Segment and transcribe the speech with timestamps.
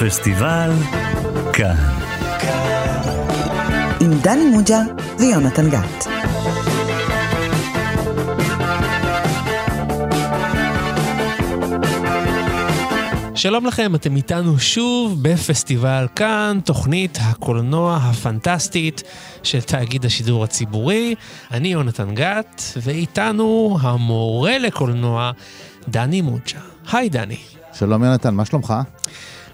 [0.00, 0.70] פסטיבל
[1.52, 1.76] כאן.
[4.00, 4.78] עם דני מוג'ה
[5.18, 6.06] ויונתן גת.
[13.34, 19.02] שלום לכם, אתם איתנו שוב בפסטיבל כאן, תוכנית הקולנוע הפנטסטית
[19.42, 21.14] של תאגיד השידור הציבורי.
[21.50, 25.30] אני יונתן גת, ואיתנו המורה לקולנוע,
[25.88, 26.60] דני מוג'ה.
[26.92, 27.38] היי דני.
[27.72, 28.74] שלום יונתן, מה שלומך?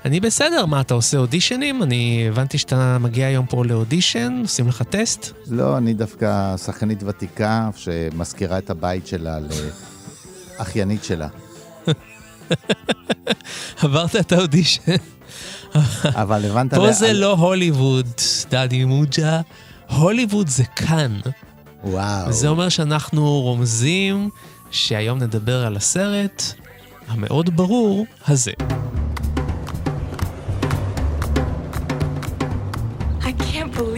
[0.04, 1.82] אני בסדר, מה, אתה עושה אודישנים?
[1.82, 5.32] אני הבנתי שאתה מגיע היום פה לאודישן, עושים לך טסט?
[5.46, 9.38] לא, אני דווקא שחקנית ותיקה שמזכירה את הבית שלה
[10.58, 11.28] לאחיינית שלה.
[13.82, 14.96] עברת את האודישן.
[16.04, 16.74] אבל הבנת...
[16.74, 18.06] פה זה לא הוליווד,
[18.50, 19.40] דני מוג'ה,
[19.90, 21.20] הוליווד זה כאן.
[21.84, 22.28] וואו.
[22.28, 24.30] וזה אומר שאנחנו רומזים
[24.70, 26.42] שהיום נדבר על הסרט
[27.08, 28.52] המאוד ברור הזה.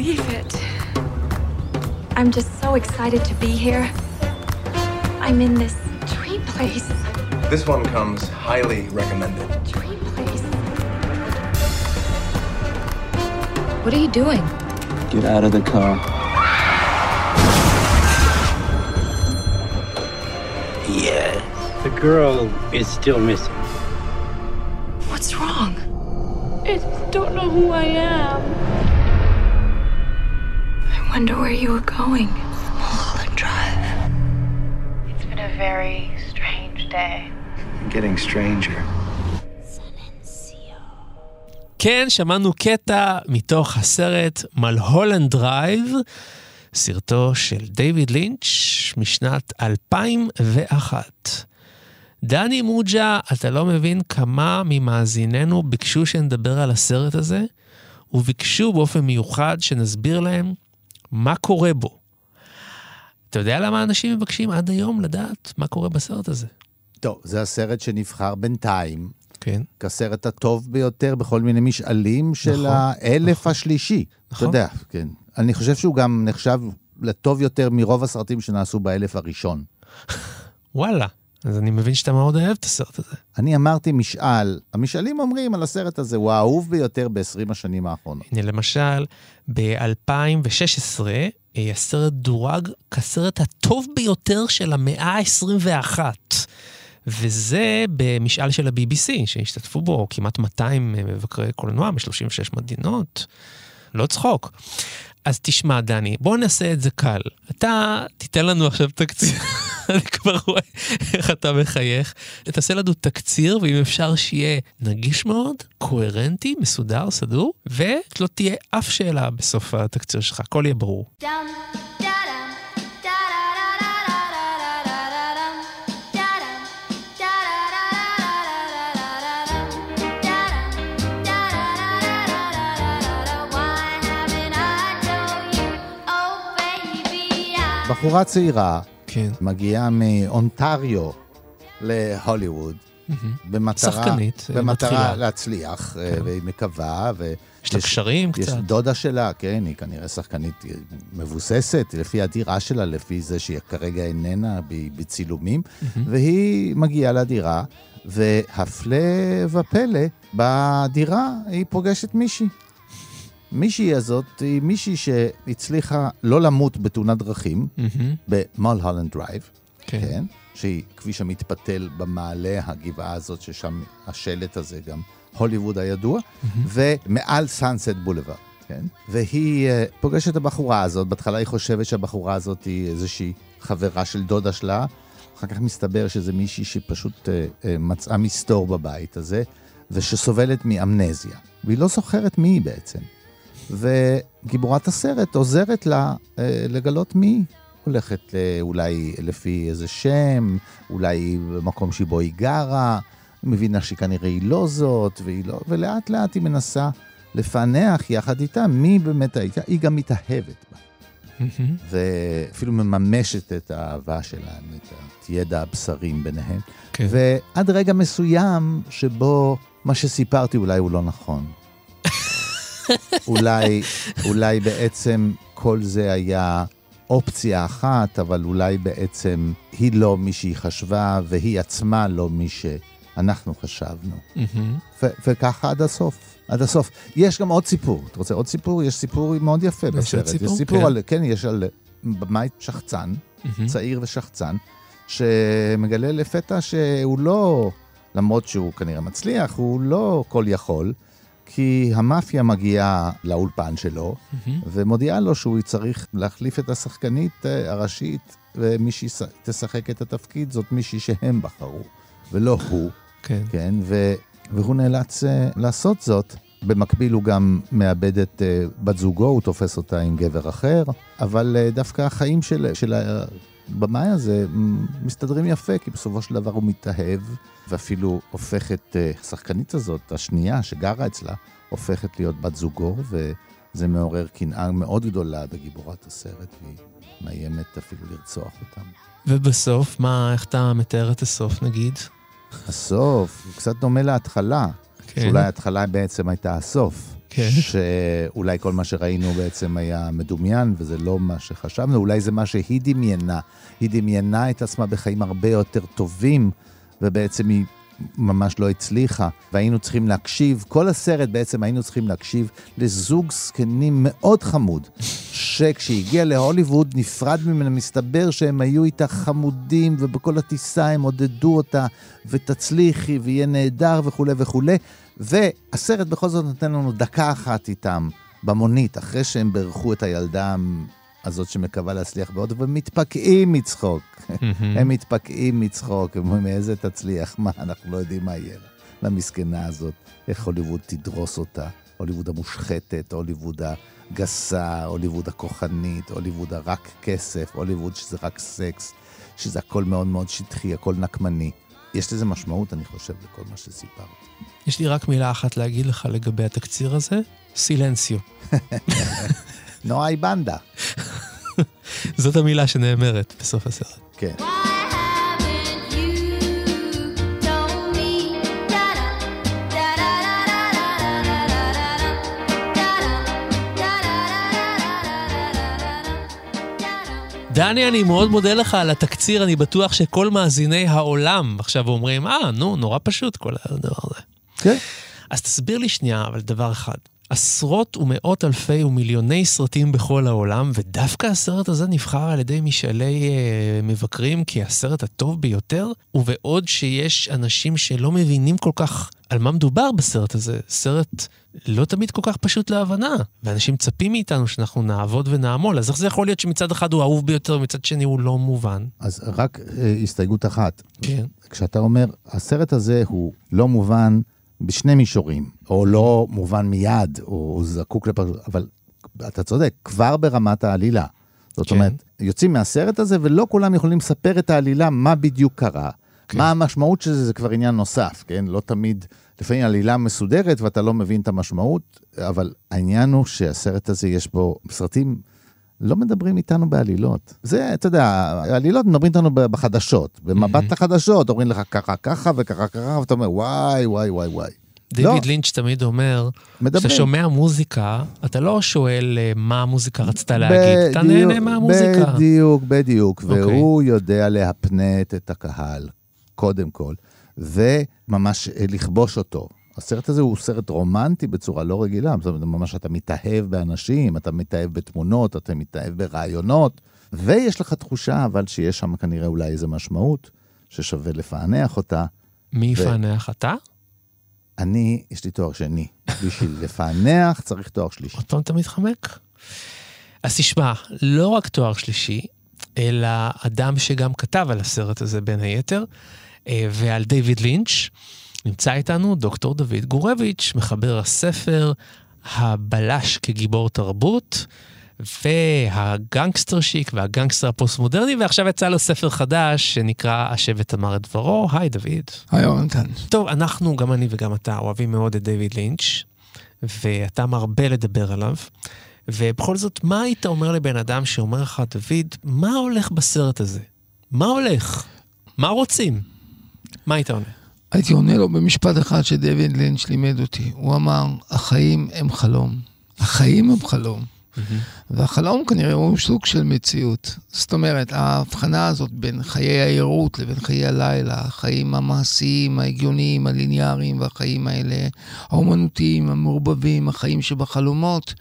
[0.03, 0.57] Believe it.
[2.17, 3.89] I'm just so excited to be here.
[5.21, 6.89] I'm in this dream place.
[7.49, 9.49] This one comes highly recommended.
[9.63, 10.43] Dream place.
[13.85, 14.45] What are you doing?
[15.11, 15.97] Get out of the car.
[20.91, 21.31] Yeah.
[21.85, 23.55] The girl is still missing.
[25.11, 25.77] What's wrong?
[26.67, 28.92] I just don't know who I am.
[31.15, 32.31] Wonder where you were going.
[32.81, 33.85] Mulholland Drive.
[35.11, 35.99] It's been a very
[36.31, 37.17] strange day.
[37.91, 38.79] Getting stranger.
[41.79, 45.95] כן, שמענו קטע מתוך הסרט מלהולנד דרייב,
[46.75, 48.47] סרטו של דיוויד לינץ'
[48.97, 51.45] משנת 2001.
[52.25, 57.45] דני מוג'ה, אתה לא מבין כמה ממאזיננו ביקשו שנדבר על הסרט הזה,
[58.13, 60.55] וביקשו באופן מיוחד שנסביר להם
[61.13, 61.99] מה קורה בו.
[63.31, 66.47] אתה יודע למה אנשים מבקשים עד היום לדעת מה קורה בסרט הזה?
[67.01, 69.11] טוב, זה הסרט שנבחר בינתיים
[69.41, 69.63] כן.
[69.81, 73.51] כסרט הטוב ביותר בכל מיני משאלים של נכון, האלף נכון.
[73.51, 74.05] השלישי.
[74.05, 74.47] אתה נכון.
[74.49, 75.09] יודע, כן.
[75.39, 76.61] אני חושב שהוא גם נחשב
[77.03, 79.65] לטוב יותר מרוב הסרטים שנעשו באלף הראשון.
[80.75, 81.07] וואלה.
[81.45, 83.17] אז אני מבין שאתה מאוד אוהב את הסרט הזה.
[83.39, 88.27] אני אמרתי משאל, המשאלים אומרים על הסרט הזה, הוא האהוב ביותר ב-20 השנים האחרונות.
[88.33, 89.07] הנה למשל,
[89.55, 91.01] ב-2016
[91.57, 95.99] הסרט דורג כסרט הטוב ביותר של המאה ה-21.
[97.07, 103.27] וזה במשאל של ה-BBC, שהשתתפו בו כמעט 200 מבקרי קולנוע מ-36 מדינות.
[103.95, 104.53] לא צחוק.
[105.25, 107.21] אז תשמע, דני, בוא נעשה את זה קל.
[107.51, 109.39] אתה תיתן לנו עכשיו תקציר,
[109.91, 110.61] אני כבר רואה
[111.15, 112.15] איך אתה מחייך.
[112.43, 119.31] תעשה לנו תקציר, ואם אפשר שיהיה נגיש מאוד, קוהרנטי, מסודר, סדור, ולא תהיה אף שאלה
[119.31, 121.07] בסוף התקציר שלך, הכל יהיה ברור.
[137.91, 138.81] בחורה צעירה
[139.15, 139.31] כן.
[139.41, 141.11] מגיעה מאונטריו
[141.81, 142.77] להוליווד.
[143.51, 145.17] במטרה, שחקנית, אה, במטרה מתחילה.
[145.17, 147.33] להצליח, אה, והיא מקווה, ו...
[147.65, 148.57] יש לה קשרים יש קצת.
[148.57, 150.65] דודה שלה, כן, היא כנראה שחקנית
[151.13, 154.61] מבוססת, לפי הדירה שלה, לפי זה שהיא כרגע איננה
[154.97, 155.63] בצילומים,
[156.07, 157.65] והיא מגיעה לדירה,
[158.05, 158.97] והפלא
[159.49, 160.01] ופלא,
[160.35, 162.47] בדירה היא פוגשת מישהי.
[163.53, 170.01] מישהי הזאת היא מישהי שהצליחה לא למות בתאונת דרכים מהמם, במלהולנד דרייב, כן.
[170.01, 170.25] כן,
[170.55, 175.01] שהיא כביש המתפתל במעלה הגבעה הזאת, ששם השלט הזה גם
[175.39, 176.21] הוליווד הידוע,
[176.67, 178.85] ומעל סאנסט בולווארד, כן?
[179.09, 184.23] והיא אה, פוגשת את הבחורה הזאת, בהתחלה היא חושבת שהבחורה הזאת היא איזושהי חברה של
[184.23, 184.87] דודה שלה,
[185.39, 189.43] אחר כך מסתבר שזה מישהי שפשוט אה, אה, מצאה מסתור בבית הזה,
[189.91, 192.99] ושסובלת מאמנזיה, והיא לא זוכרת מי היא בעצם.
[193.73, 197.45] וגיבורת הסרט עוזרת לה אה, לגלות מי היא.
[197.85, 200.57] הולכת אה, אולי לפי איזה שם,
[200.91, 202.99] אולי במקום שבו היא גרה,
[203.45, 206.91] מבינה שכנראה היא לא זאת, והיא לא, ולאט לאט היא מנסה
[207.35, 210.79] לפענח יחד איתה מי באמת הייתה, היא גם מתאהבת בה.
[211.91, 216.61] ואפילו מממשת את האהבה שלהם, את הידע הבשרים ביניהם.
[216.93, 217.07] כן.
[217.11, 221.47] ועד רגע מסוים שבו מה שסיפרתי אולי הוא לא נכון.
[223.27, 223.83] אולי,
[224.25, 226.65] אולי בעצם כל זה היה
[227.11, 232.49] אופציה אחת, אבל אולי בעצם היא לא מי שהיא חשבה, והיא עצמה לא מי
[233.17, 234.17] אנחנו חשבנו.
[235.03, 236.19] ו- וככה עד הסוף,
[236.49, 236.91] עד הסוף.
[237.17, 238.03] יש גם עוד סיפור.
[238.11, 238.83] אתה רוצה עוד סיפור?
[238.83, 240.21] יש סיפור מאוד יפה יש בסרט.
[240.21, 240.53] עוד סיפור?
[240.53, 240.87] יש סיפור כן.
[240.87, 241.65] על, כן, יש על
[242.05, 243.13] במאי שחצן,
[243.45, 243.67] מהמם.
[243.67, 244.57] צעיר ושחצן,
[245.07, 247.71] שמגלה לפתע שהוא לא,
[248.15, 250.93] למרות שהוא כנראה מצליח, הוא לא כל יכול,
[251.55, 254.61] כי המאפיה מגיעה לאולפן שלו, מהמם.
[254.67, 261.01] ומודיעה לו שהוא צריך להחליף את השחקנית אה, הראשית, ומי שתשחק את התפקיד זאת מישהי
[261.01, 261.83] שהם בחרו,
[262.33, 262.91] ולא הוא.
[263.23, 263.43] כן.
[263.51, 264.15] כן, ו,
[264.53, 265.27] והוא נאלץ uh,
[265.57, 266.35] לעשות זאת.
[266.63, 270.83] במקביל הוא גם מאבד את uh, בת זוגו, הוא תופס אותה עם גבר אחר,
[271.21, 272.95] אבל uh, דווקא החיים של, של
[273.77, 274.47] הבמאי הזה
[275.03, 277.21] מסתדרים יפה, כי בסופו של דבר הוא מתאהב,
[277.69, 281.35] ואפילו הופך את uh, השחקנית הזאת, השנייה שגרה אצלה,
[281.69, 286.77] הופכת להיות בת זוגו, וזה מעורר קנאה מאוד גדולה בגיבורת הסרט, והיא
[287.21, 288.89] מאיימת אפילו לרצוח אותם.
[289.27, 291.95] ובסוף, מה, איך אתה מתאר את הסוף נגיד?
[292.69, 294.67] הסוף, הוא קצת דומה להתחלה.
[295.07, 295.23] כן.
[295.23, 297.15] שאולי ההתחלה בעצם הייתה הסוף.
[297.35, 297.51] כן.
[297.51, 302.81] שאולי כל מה שראינו בעצם היה מדומיין, וזה לא מה שחשבנו, אולי זה מה שהיא
[302.85, 303.41] דמיינה.
[303.81, 306.51] היא דמיינה את עצמה בחיים הרבה יותר טובים,
[307.03, 307.65] ובעצם היא
[308.19, 309.29] ממש לא הצליחה.
[309.53, 314.87] והיינו צריכים להקשיב, כל הסרט בעצם היינו צריכים להקשיב לזוג זקנים מאוד חמוד,
[315.33, 321.87] שכשהגיע להוליווד נפרד ממנה, מסתבר שהם היו איתה חמודים, ובכל הטיסה הם עודדו אותה,
[322.27, 324.77] ותצליחי, ויהיה נהדר וכולי וכולי.
[325.17, 328.09] והסרט בכל זאת נותן לנו דקה אחת איתם
[328.43, 330.57] במונית, אחרי שהם בירכו את הילדה
[331.25, 334.03] הזאת שמקווה להצליח בעוד, ומתפקעים מצחוק.
[334.61, 338.69] הם מתפקעים מצחוק, הם אומרים, איזה תצליח, מה, אנחנו לא יודעים מה יהיה לה.
[339.03, 339.95] למסכנה הזאת,
[340.29, 341.69] איך הוליווד תדרוס אותה.
[341.97, 343.63] הוליווד המושחתת, הוליווד
[344.11, 348.93] הגסה, הוליווד הכוחנית, הוליווד הרק כסף, הוליווד שזה רק סקס,
[349.37, 351.51] שזה הכל מאוד מאוד שטחי, הכל נקמני.
[351.95, 354.22] יש לזה משמעות, אני חושב, לכל מה שסיפרת.
[354.67, 357.21] יש לי רק מילה אחת להגיד לך לגבי התקציר הזה,
[357.57, 358.19] סילנסיו.
[359.85, 360.57] נועה בנדה.
[362.17, 363.99] זאת המילה שנאמרת בסוף הסרט.
[364.17, 364.35] כן.
[377.53, 382.51] דני, אני מאוד מודה לך על התקציר, אני בטוח שכל מאזיני העולם עכשיו אומרים, אה,
[382.55, 384.32] נו, נורא פשוט כל הדבר הזה.
[384.63, 384.77] כן.
[385.31, 386.97] אז תסביר לי שנייה, אבל דבר אחד.
[387.33, 393.81] עשרות ומאות אלפי ומיליוני סרטים בכל העולם, ודווקא הסרט הזה נבחר על ידי משאלי אה,
[393.83, 400.35] מבקרים כהסרט הטוב ביותר, ובעוד שיש אנשים שלא מבינים כל כך על מה מדובר בסרט
[400.35, 401.27] הזה, סרט
[401.67, 406.07] לא תמיד כל כך פשוט להבנה, ואנשים מצפים מאיתנו שאנחנו נעבוד ונעמול, אז איך זה
[406.07, 408.87] יכול להיות שמצד אחד הוא אהוב ביותר ומצד שני הוא לא מובן?
[409.01, 410.83] אז רק אה, הסתייגות אחת.
[411.03, 411.25] כן.
[411.51, 414.21] כשאתה אומר, הסרט הזה הוא לא מובן
[414.67, 418.67] בשני מישורים, או לא מובן מיד, או זקוק לפרשנות, אבל
[419.29, 421.07] אתה צודק, כבר ברמת העלילה.
[421.57, 421.75] זאת כן.
[421.75, 425.91] אומרת, יוצאים מהסרט הזה ולא כולם יכולים לספר את העלילה, מה בדיוק קרה.
[426.29, 426.39] כן.
[426.39, 428.45] מה המשמעות של זה, זה כבר עניין נוסף, כן?
[428.49, 429.05] לא תמיד,
[429.41, 434.57] לפעמים עלילה מסודרת ואתה לא מבין את המשמעות, אבל העניין הוא שהסרט הזה יש בו
[434.71, 435.32] סרטים...
[435.83, 437.35] לא מדברים איתנו בעלילות.
[437.43, 440.21] זה, אתה יודע, העלילות מדברים איתנו בחדשות.
[440.23, 444.51] במבט לחדשות, אומרים לך ככה, ככה וככה, ככה, ואתה אומר, וואי, וואי, וואי, וואי.
[444.95, 445.29] דיוויד לא.
[445.29, 446.29] לינץ' תמיד אומר.
[446.73, 452.13] כשאתה שומע מוזיקה, אתה לא שואל אה, מה המוזיקה רצתה להגיד, אתה נהנה מהמוזיקה.
[452.15, 453.23] בדיוק, בדיוק.
[453.23, 453.43] אוקיי.
[453.43, 455.89] והוא יודע להפנט את הקהל,
[456.35, 456.95] קודם כל,
[457.39, 459.49] וממש אה, לכבוש אותו.
[459.77, 464.33] הסרט הזה הוא סרט רומנטי בצורה לא רגילה, זאת אומרת, ממש אתה מתאהב באנשים, אתה
[464.33, 466.81] מתאהב בתמונות, אתה מתאהב ברעיונות,
[467.13, 470.31] ויש לך תחושה אבל שיש שם כנראה אולי איזו משמעות,
[470.69, 472.05] ששווה לפענח אותה.
[472.53, 473.55] מי יפענח אתה?
[474.59, 475.87] אני, יש לי תואר שני.
[476.25, 478.17] בשביל לפענח צריך תואר שלישי.
[478.17, 479.19] עוד פעם אתה מתחמק?
[480.23, 482.21] אז תשמע, לא רק תואר שלישי,
[482.79, 483.09] אלא
[483.47, 485.85] אדם שגם כתב על הסרט הזה בין היתר,
[486.49, 487.89] אה, ועל דיוויד לינץ'.
[488.45, 491.73] נמצא איתנו דוקטור דוד גורביץ', מחבר הספר
[492.35, 494.47] הבלש כגיבור תרבות,
[495.25, 501.49] והגנגסטר שיק והגנגסטר הפוסט-מודרני, ועכשיו יצא לו ספר חדש שנקרא השבט אמר את דברו.
[501.53, 502.11] היי דוד.
[502.31, 502.87] היי יונתן.
[503.09, 506.03] טוב, אנחנו, גם אני וגם אתה, אוהבים מאוד את דיוויד לינץ',
[506.63, 508.35] ואתה מרבה לדבר עליו.
[509.09, 513.61] ובכל זאת, מה היית אומר לבן אדם שאומר לך, דוד, מה הולך בסרט הזה?
[514.11, 514.85] מה הולך?
[515.39, 516.01] מה רוצים?
[516.87, 517.42] מה היית עונה?
[517.73, 520.51] הייתי עונה לו במשפט אחד שדויד לינץ' לימד אותי.
[520.55, 522.57] הוא אמר, החיים הם חלום.
[522.99, 524.05] החיים הם חלום.
[524.91, 527.17] והחלום כנראה הוא סוג של מציאות.
[527.29, 534.47] זאת אומרת, ההבחנה הזאת בין חיי העירות לבין חיי הלילה, החיים המעשיים, ההגיוניים, הליניאריים, והחיים
[534.47, 534.89] האלה,
[535.29, 538.15] האומנותיים, המעורבבים, החיים שבחלומות,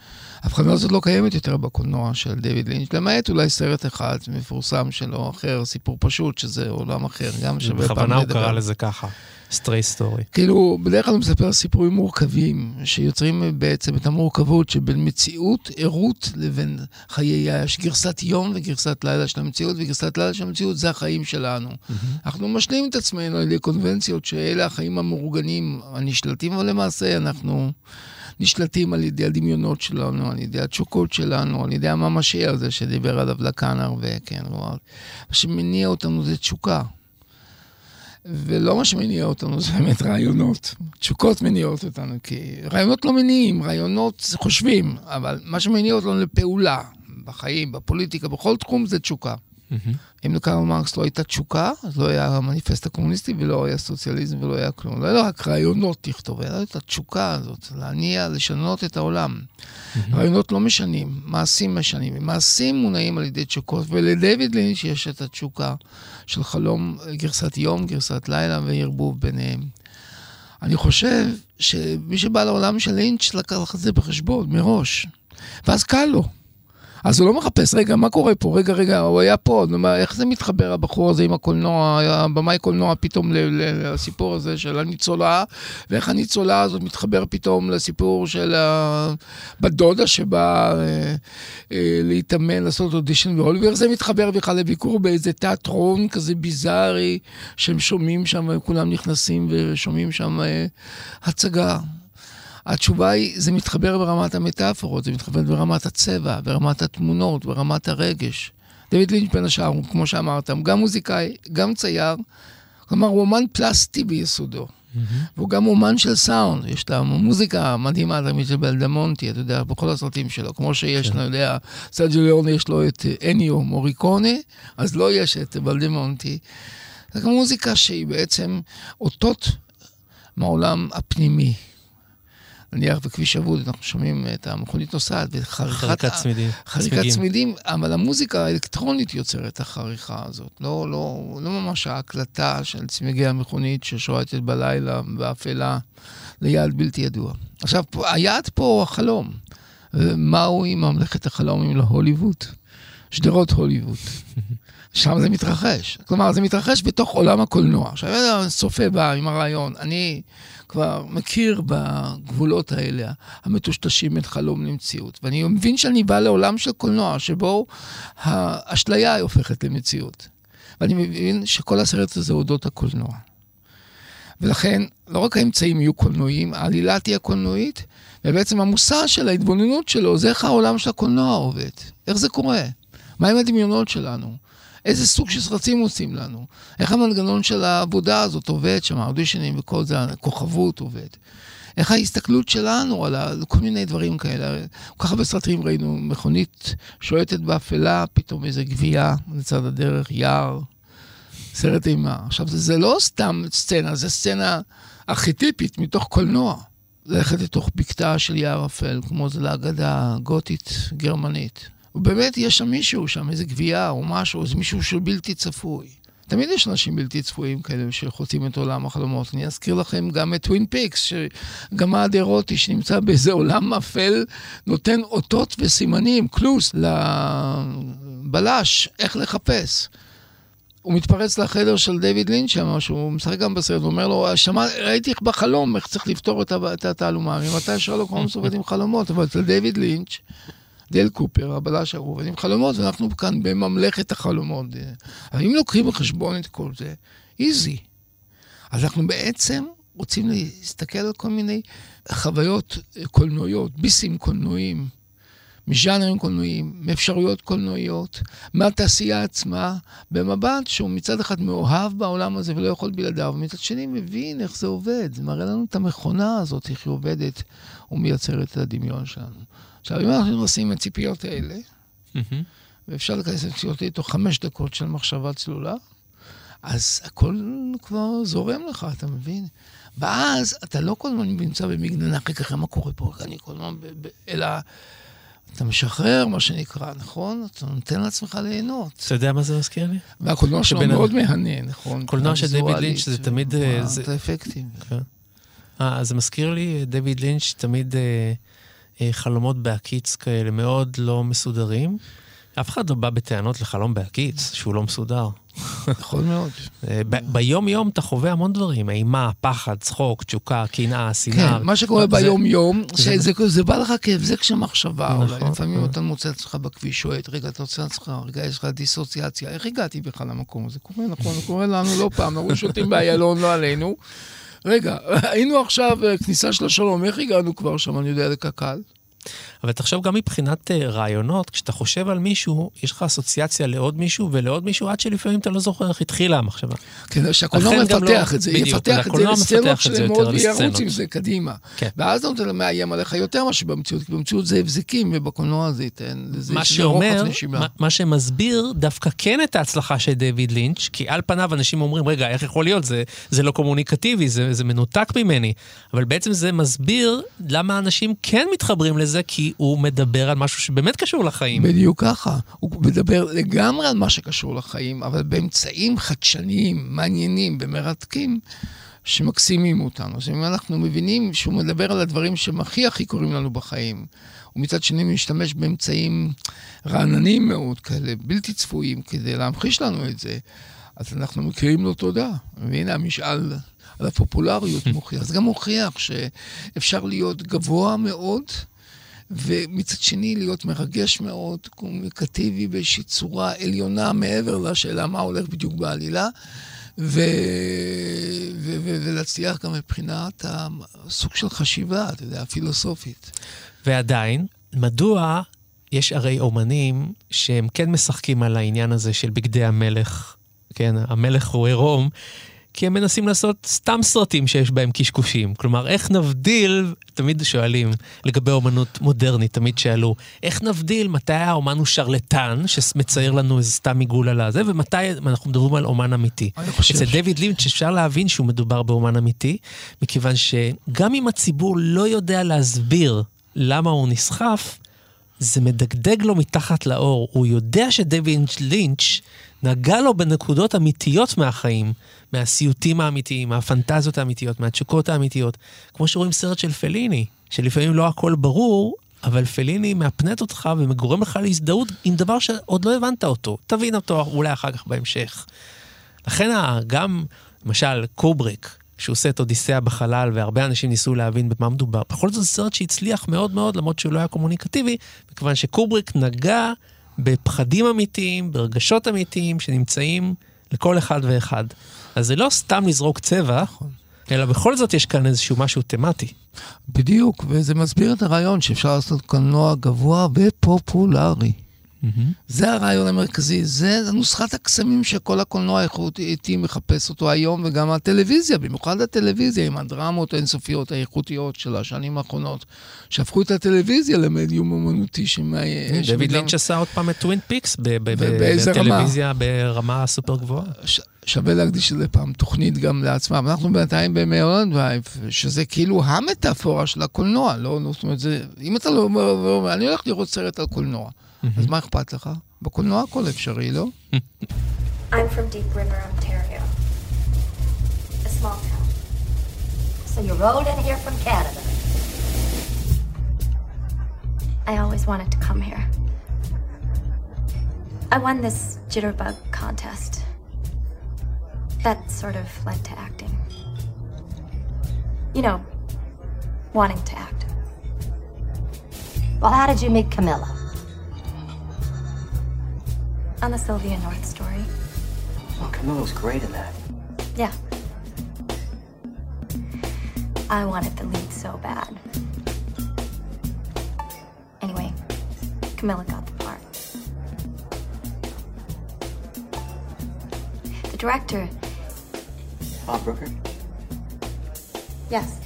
[0.43, 5.29] ההבחנה הזאת לא קיימת יותר בקולנוע של דיוויד לינץ', למעט אולי סרט אחד מפורסם שלו,
[5.29, 8.03] אחר, סיפור פשוט, שזה עולם אחר, גם שווה פעם לדבר.
[8.03, 9.07] בכוונה הוא קרא לזה ככה.
[9.51, 10.23] Straight Story.
[10.31, 16.79] כאילו, בדרך כלל הוא מספר סיפורים מורכבים, שיוצרים בעצם את המורכבות שבין מציאות, ערות, לבין
[17.09, 21.69] חיי, יש גרסת יום וגרסת לילה של המציאות, וגרסת לילה של המציאות זה החיים שלנו.
[21.69, 21.93] Mm-hmm.
[22.25, 27.71] אנחנו משלים את עצמנו על ידי קונבנציות שאלה החיים המאורגנים, הנשלטים, אבל למעשה אנחנו...
[28.39, 33.35] נשלטים על ידי הדמיונות שלנו, על ידי התשוקות שלנו, על ידי הממשי הזה שדיבר עליו
[33.39, 34.75] לקאנר, וכן, מה
[35.31, 36.81] שמניע אותנו זה תשוקה.
[38.25, 40.75] ולא מה שמניע אותנו זה באמת רעיונות.
[40.99, 42.39] תשוקות מניעות אותנו, כי
[42.71, 46.81] רעיונות לא מניעים, רעיונות חושבים, אבל מה שמניע אותנו לפעולה,
[47.25, 49.35] בחיים, בפוליטיקה, בכל תחום זה תשוקה.
[49.71, 50.25] Mm-hmm.
[50.25, 54.55] אם לקרל מרקס לא הייתה תשוקה, אז לא היה המניפסט הקומוניסטי ולא היה סוציאליזם ולא
[54.55, 55.01] היה כלום.
[55.01, 59.39] לא היה רק רעיונות לכתוב, היה את התשוקה הזאת, להניע, לשנות את העולם.
[59.41, 60.15] Mm-hmm.
[60.15, 62.25] רעיונות לא משנים, מעשים משנים.
[62.25, 65.75] מעשים מונעים על ידי תשוקות, ולדויד לינץ' יש את התשוקה
[66.27, 69.61] של חלום, גרסת יום, גרסת לילה וערבוב ביניהם.
[70.61, 71.25] אני חושב
[71.59, 75.07] שמי שבא לעולם של לינץ' לקח את זה בחשבון מראש,
[75.67, 76.40] ואז קל לו.
[77.03, 78.57] אז הוא לא מחפש, רגע, מה קורה פה?
[78.57, 79.65] רגע, רגע, הוא היה פה,
[79.95, 85.43] איך זה מתחבר הבחור הזה עם הקולנוע, הבמאי קולנוע פתאום לסיפור הזה של הניצולה,
[85.89, 88.55] ואיך הניצולה הזאת מתחבר פתאום לסיפור של
[89.61, 91.15] בת דודה שבאה אה,
[91.71, 97.19] אה, להתאמן, לעשות אודישן בהוליווד, ואיך זה מתחבר בכלל לביקור באיזה תיאטרון כזה ביזארי,
[97.57, 100.65] שהם שומעים שם, כולם נכנסים ושומעים שם אה,
[101.23, 101.77] הצגה.
[102.65, 108.51] התשובה היא, זה מתחבר ברמת המטאפורות, זה מתחבר ברמת הצבע, ברמת התמונות, ברמת הרגש.
[108.91, 112.15] דויד לינץ' בין השאר, כמו שאמרת, הוא גם מוזיקאי, גם צייר,
[112.87, 114.67] כלומר, הוא אומן פלסטי ביסודו.
[114.67, 114.99] Mm-hmm.
[115.37, 119.89] והוא גם אומן של סאונד, יש את המוזיקה המדהימה תמיד של בלדמונטי, אתה יודע, בכל
[119.89, 121.17] הסרטים שלו, כמו שיש, כן.
[121.17, 121.57] אני יודע,
[121.91, 124.41] סרג'ו ליאורני יש לו את אניו מוריקוני,
[124.77, 126.39] אז לא יש את בלדמונטי.
[127.13, 128.61] זו מוזיקה שהיא בעצם
[129.01, 129.49] אותות
[130.37, 131.53] מהעולם הפנימי.
[132.73, 136.49] נניח בכביש אבוד, אנחנו שומעים את המכונית נוסעת וחריכת צמידים.
[136.65, 140.51] חריקת צמידים, אבל המוזיקה האלקטרונית יוצרת את החריכה הזאת.
[140.59, 145.79] לא, לא, לא ממש ההקלטה של צמיגי המכונית ששועטת בלילה באפלה
[146.41, 147.33] ליעד בלתי ידוע.
[147.63, 149.31] עכשיו, היעד פה הוא החלום.
[150.17, 152.35] מהו עם ממלכת החלום להוליווד?
[153.11, 153.97] שדרות הוליווד.
[154.93, 155.97] שם זה מתרחש.
[156.05, 157.89] כלומר, זה מתרחש בתוך עולם הקולנוע.
[157.89, 160.21] עכשיו, צופה בא עם הרעיון, אני
[160.67, 163.11] כבר מכיר בגבולות האלה,
[163.43, 165.19] המטושטשים בין חלום למציאות.
[165.23, 167.65] ואני מבין שאני בא לעולם של קולנוע, שבו
[168.17, 170.27] האשליה הופכת למציאות.
[170.81, 173.13] ואני מבין שכל הסרט הזה אודות הקולנוע.
[174.41, 177.83] ולכן, לא רק האמצעים יהיו קולנועיים, העלילה תהיה קולנועית,
[178.25, 181.69] ובעצם המושא של ההתבוננות שלו זה איך העולם של הקולנוע עובד.
[182.07, 182.63] איך זה קורה?
[183.19, 184.35] מהם הדמיונות שלנו?
[184.85, 186.45] איזה סוג של סרטים עושים לנו?
[186.79, 191.07] איך המנגנון של העבודה הזאת עובד שם, האודישנים וכל זה, הכוכבות עובד?
[191.77, 194.65] איך ההסתכלות שלנו על כל מיני דברים כאלה.
[194.97, 200.59] כל כך הרבה סרטים ראינו מכונית שועטת באפלה, פתאום איזה גבייה לצד הדרך, יער,
[201.53, 202.17] סרט אימה.
[202.25, 204.61] עכשיו, זה, זה לא סתם סצנה, זה סצנה
[205.09, 206.61] ארכיטיפית מתוך קולנוע.
[207.05, 211.69] ללכת לתוך בקתה של יער אפל, כמו איזה אגדה גותית גרמנית.
[211.95, 215.87] ובאמת יש שם מישהו, שם איזה גווייה או משהו, איזה מישהו שהוא בלתי צפוי.
[216.27, 219.27] תמיד יש אנשים בלתי צפויים כאלה שחוצים את עולם החלומות.
[219.33, 224.25] אני אזכיר לכם גם את טווין פיקס, שגמד אירוטי שנמצא באיזה עולם אפל,
[224.67, 226.71] נותן אותות וסימנים, clues,
[228.23, 229.87] לבלש, איך לחפש.
[230.81, 234.65] הוא מתפרץ לחדר של דיוויד לינץ' שם, שהוא משחק גם בסרט, הוא אומר לו, שמע,
[234.83, 237.39] ראיתי בחלום איך צריך לפתור את התעלומה.
[237.39, 240.17] ממתי שרלוק הולמס עובד עם חלומות, אבל אצל דיוויד לינץ',
[240.91, 244.65] דל קופר, הבלש ערוב, עם חלומות, ואנחנו כאן בממלכת החלומות.
[245.33, 246.93] אבל אם לוקחים בחשבון את כל זה,
[247.39, 247.77] איזי.
[248.71, 249.63] אז אנחנו בעצם
[249.95, 251.61] רוצים להסתכל על כל מיני
[252.11, 252.77] חוויות
[253.11, 254.87] קולנועיות, ביסים קולנועיים,
[255.67, 258.21] מז'אנרים קולנועיים, מאפשרויות קולנועיות,
[258.53, 259.77] מהתעשייה עצמה,
[260.11, 264.67] במבט שהוא מצד אחד מאוהב בעולם הזה ולא יכול בלעדיו, ומצד שני מבין איך זה
[264.67, 265.13] עובד.
[265.13, 267.43] זה מראה לנו את המכונה הזאת, איך היא עובדת
[267.91, 269.35] ומייצרת את הדמיון שלנו.
[269.81, 271.55] עכשיו, אם אנחנו עושים את הציפיות האלה,
[272.87, 275.73] ואפשר להיכנס לציפיות האלה תוך חמש דקות של מחשבה צלולה,
[276.63, 277.39] אז הכל
[277.81, 279.47] כבר זורם לך, אתה מבין?
[279.97, 283.11] ואז אתה לא כל הזמן נמצא במגננה, רגע, מה קורה פה?
[283.21, 283.75] אני כל הזמן,
[284.29, 284.47] אלא
[285.55, 287.47] אתה משחרר, מה שנקרא, נכון?
[287.51, 289.03] אתה נותן לעצמך ליהנות.
[289.05, 289.97] אתה יודע מה זה מזכיר לי?
[290.21, 292.05] והקולנוע שלו מאוד מהנה, נכון?
[292.05, 293.53] קולנוע של דיוויד לינץ' זה תמיד...
[294.01, 294.69] את האפקטים.
[294.89, 294.97] כן.
[295.81, 298.33] אה, זה מזכיר לי, דיוויד לינץ' תמיד אה,
[299.01, 301.97] אה, חלומות בהקיץ כאלה, מאוד לא מסודרים.
[302.59, 305.29] אף אחד לא בא בטענות לחלום בהקיץ, שהוא לא מסודר.
[305.87, 306.49] נכון מאוד.
[306.87, 311.59] אה, ביום-יום אתה חווה המון דברים, אימה, פחד, צחוק, תשוקה, קנאה, שנאה.
[311.59, 312.83] כן, מה שקורה ביום-יום,
[313.47, 315.19] זה בא לך כהבזק של מחשבה.
[315.23, 315.51] נכון.
[315.51, 315.85] לפעמים אה.
[315.85, 319.49] אתה מוצא את עצמך בכביש, שואט, רגע, אתה רוצה לעצמך, רגע, יש לך דיסוציאציה.
[319.49, 320.79] איך הגעתי בכלל למקום הזה?
[320.79, 323.95] קורה, נכון, קורה לנו לא פעם, אנחנו שותים באיילון, לא עלינו.
[324.65, 324.97] רגע,
[325.31, 328.81] היינו עכשיו אה, כניסה של השלום, איך הגענו כבר שם, אני יודע, לקק"ל?
[329.63, 334.29] אבל תחשוב גם מבחינת אה, רעיונות, כשאתה חושב על מישהו, יש לך אסוציאציה לעוד מישהו
[334.31, 336.75] ולעוד מישהו, עד שלפעמים אתה לא זוכר איך התחילה המחשבה.
[337.09, 341.07] כן, שהקולנוע מפתח לא, את זה, בדיוק, יפתח את זה לסצנות שלמות וירוץ עם זה
[341.07, 341.53] קדימה.
[341.77, 341.89] כן.
[341.97, 346.53] ואז אתה מאיים עליך יותר מאשר במציאות, כי במציאות זה הבזקים, ובקולנוע זה ייתן לזה
[346.53, 351.53] מה שאומר, מה, מה שמסביר דווקא כן את ההצלחה של דיוויד לינץ', כי על פניו
[351.53, 352.83] אנשים אומרים, רגע, איך יכול להיות?
[352.83, 355.53] זה, זה לא קומוניקטיבי, זה, זה מנותק ממני.
[355.93, 360.95] אבל בעצם זה מסביר למה אנשים כן מתחברים לזה, כי הוא מדבר על משהו שבאמת
[360.95, 361.63] קשור לחיים.
[361.63, 362.39] בדיוק ככה.
[362.59, 368.39] הוא מדבר לגמרי על מה שקשור לחיים, אבל באמצעים חדשניים, מעניינים ומרתקים.
[369.03, 370.17] שמקסימים אותנו.
[370.17, 374.05] אז אם אנחנו מבינים שהוא מדבר על הדברים שהם הכי הכי קורים לנו בחיים,
[374.55, 376.33] ומצד שני משתמש באמצעים
[376.87, 380.37] רעננים מאוד כאלה, בלתי צפויים, כדי להמחיש לנו את זה,
[380.95, 382.29] אז אנחנו מכירים לו תודה.
[382.57, 383.53] והנה המשאל
[383.99, 385.23] על הפופולריות מוכיח.
[385.23, 388.43] זה גם מוכיח שאפשר להיות גבוה מאוד,
[389.35, 396.27] ומצד שני להיות מרגש מאוד, קומוניקטיבי באיזושהי צורה עליונה מעבר לשאלה מה הולך בדיוק בעלילה,
[396.97, 397.21] ו...
[398.55, 398.77] ו...
[398.83, 398.97] ו...
[399.05, 403.31] ולהצליח גם מבחינת הסוג של חשיבה, אתה יודע, פילוסופית.
[403.85, 405.41] ועדיין, מדוע
[405.91, 410.35] יש הרי אומנים שהם כן משחקים על העניין הזה של בגדי המלך,
[410.75, 412.09] כן, המלך הוא עירום,
[412.73, 415.55] כי הם מנסים לעשות סתם סרטים שיש בהם קשקושים.
[415.55, 417.91] כלומר, איך נבדיל, תמיד שואלים
[418.25, 423.99] לגבי אומנות מודרנית, תמיד שאלו, איך נבדיל מתי האומן הוא שרלטן, שמצייר לנו איזה סתם
[423.99, 426.49] עיגול על הזה, ומתי אנחנו מדברים על אומן אמיתי.
[426.91, 429.57] אצל דיוויד לינץ' אפשר להבין שהוא מדובר באומן אמיתי,
[430.01, 433.23] מכיוון שגם אם הציבור לא יודע להסביר
[433.55, 434.79] למה הוא נסחף,
[435.39, 437.27] זה מדגדג לו מתחת לאור.
[437.31, 439.21] הוא יודע שדויד לינץ'
[439.63, 441.93] נגע לו בנקודות אמיתיות מהחיים,
[442.33, 445.57] מהסיוטים האמיתיים, מהפנטזיות האמיתיות, מהתשוקות האמיתיות.
[445.93, 451.39] כמו שרואים סרט של פליני, שלפעמים לא הכל ברור, אבל פליני מאפנט אותך וגורם לך
[451.43, 453.57] להזדהות עם דבר שעוד לא הבנת אותו.
[453.67, 455.45] תבין אותו אולי אחר כך בהמשך.
[456.27, 456.49] לכן
[456.87, 457.23] גם,
[457.65, 462.01] למשל, קובריק, שהוא עושה את אודיסאה בחלל, והרבה אנשים ניסו להבין במה מדובר.
[462.09, 464.97] בכל זאת זה סרט שהצליח מאוד מאוד, למרות שהוא לא היה קומוניקטיבי,
[465.31, 466.71] מכיוון שקובריק נגע
[467.23, 470.33] בפחדים אמיתיים, ברגשות אמיתיים שנמצאים
[470.71, 471.63] לכל אחד ואחד.
[472.15, 473.63] אז זה לא סתם לזרוק צבע,
[474.31, 476.33] אלא בכל זאת יש כאן איזשהו משהו תמטי.
[476.89, 481.51] בדיוק, וזה מסביר את הרעיון שאפשר לעשות קולנוע גבוה ופופולרי.
[482.03, 482.07] Mm-hmm.
[482.47, 489.01] זה הרעיון המרכזי, זה נוסחת הקסמים שכל הקולנוע האיכותי מחפש אותו היום, וגם הטלוויזיה, במיוחד
[489.01, 492.65] הטלוויזיה, עם הדרמות האינסופיות האיכותיות של השנים האחרונות,
[493.09, 495.67] שהפכו את הטלוויזיה למדיום אומנותי שמאי...
[496.17, 500.65] דויד לינץ' עשה עוד פעם את טווין פיקס בטלוויזיה ברמה סופר גבוהה.
[501.25, 503.47] שווה להקדיש לזה פעם תוכנית גם לעצמם.
[503.49, 508.89] אנחנו בינתיים במלהולנד דרייב, שזה כאילו המטאפורה של הקולנוע, לא, זאת אומרת, זה, אם אתה
[508.89, 511.09] לא אומר, אני הולך לראות סרט על קולנוע.
[511.58, 512.30] אז מה אכפת לך?
[512.62, 513.86] בקולנוע הכל אפשרי, לא?
[515.12, 516.62] I'm from Deep River, Ontario.
[518.24, 518.86] A small town.
[520.06, 521.60] So you rode in here from Canada?
[524.66, 525.84] I always wanted to come here.
[528.10, 530.12] I won this jitterbug contest.
[531.84, 533.32] That sort of led to acting.
[535.36, 535.58] You know,
[536.72, 537.46] wanting to act.
[539.40, 540.50] Well, how did you meet Camilla?
[543.41, 544.63] On the Sylvia North story.
[545.59, 546.73] Oh, Camilla was great in that.
[547.35, 547.51] Yeah.
[550.47, 551.97] I wanted the lead so bad.
[554.61, 554.93] Anyway,
[555.75, 556.61] Camilla got the part.
[560.91, 561.49] The director.
[562.85, 563.27] Bob Brooker?
[565.09, 565.39] Yes.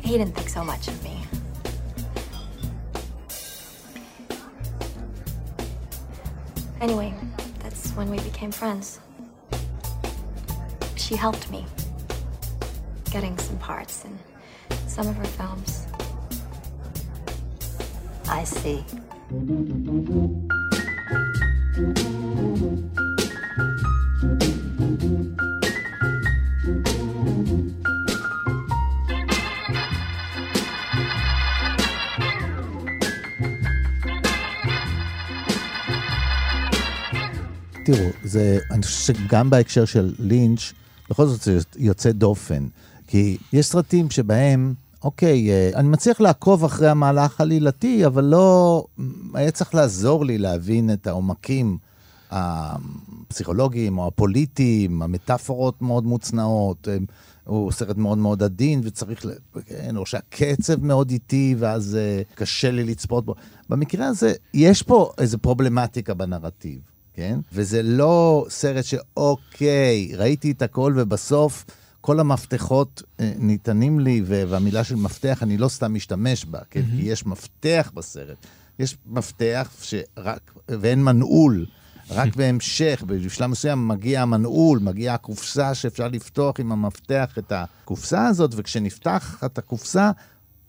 [0.00, 1.01] He didn't think so much of
[6.82, 7.14] Anyway,
[7.60, 8.98] that's when we became friends.
[10.96, 11.64] She helped me
[13.12, 14.18] getting some parts in
[14.88, 15.86] some of her films.
[18.28, 18.84] I see.
[37.84, 40.72] תראו, זה, אני חושב שגם בהקשר של לינץ',
[41.10, 42.66] בכל זאת זה יוצא דופן.
[43.06, 48.84] כי יש סרטים שבהם, אוקיי, אה, אני מצליח לעקוב אחרי המהלך העלילתי, אבל לא...
[49.34, 51.78] היה צריך לעזור לי להבין את העומקים
[52.30, 56.88] הפסיכולוגיים או הפוליטיים, המטאפורות מאוד מוצנעות.
[57.44, 59.26] הוא סרט מאוד מאוד עדין, וצריך,
[59.66, 63.34] כן, או שהקצב מאוד איטי, ואז uh, קשה לי לצפות בו.
[63.68, 66.80] במקרה הזה, יש פה איזו פרובלמטיקה בנרטיב,
[67.14, 67.40] כן?
[67.52, 71.64] וזה לא סרט שאוקיי, ראיתי את הכל, ובסוף
[72.00, 76.82] כל המפתחות uh, ניתנים לי, והמילה של מפתח, אני לא סתם משתמש בה, כן?
[76.82, 78.36] כי יש מפתח בסרט.
[78.78, 81.66] יש מפתח שרק, ואין מנעול.
[82.10, 88.50] רק בהמשך, בשלב מסוים מגיע המנעול, מגיעה הקופסה שאפשר לפתוח עם המפתח את הקופסה הזאת,
[88.56, 90.10] וכשנפתח את הקופסה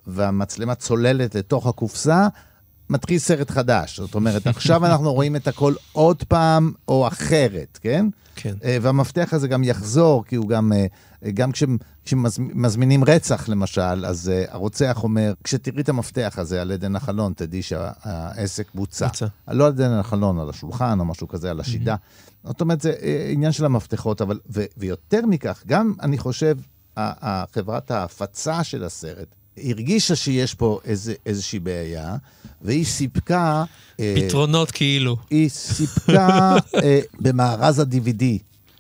[0.08, 2.28] והמצלמה צוללת לתוך הקופסה,
[2.90, 4.00] מתחיל סרט חדש.
[4.00, 8.06] זאת אומרת, עכשיו אנחנו רואים את הכל עוד פעם או אחרת, כן?
[8.36, 8.56] כן.
[8.64, 10.86] אה, והמפתח הזה גם יחזור, כי הוא גם, אה,
[11.32, 11.52] גם
[12.04, 17.62] כשמזמינים רצח, למשל, אז אה, הרוצח אומר, כשתראי את המפתח הזה על עדן החלון, תדעי
[17.62, 19.08] שהעסק בוצע.
[19.08, 19.26] בוצע.
[19.48, 21.96] לא על עדן החלון, על השולחן או משהו כזה, על השידה.
[22.44, 22.94] זאת אומרת, זה
[23.32, 26.58] עניין של המפתחות, אבל, ו, ויותר מכך, גם, אני חושב,
[27.54, 32.16] חברת ההפצה של הסרט הרגישה שיש פה איזה, איזושהי בעיה,
[32.62, 33.64] והיא סיפקה...
[34.00, 35.18] אה, פתרונות כאילו.
[35.30, 38.24] היא סיפקה אה, במארז ה-DVD.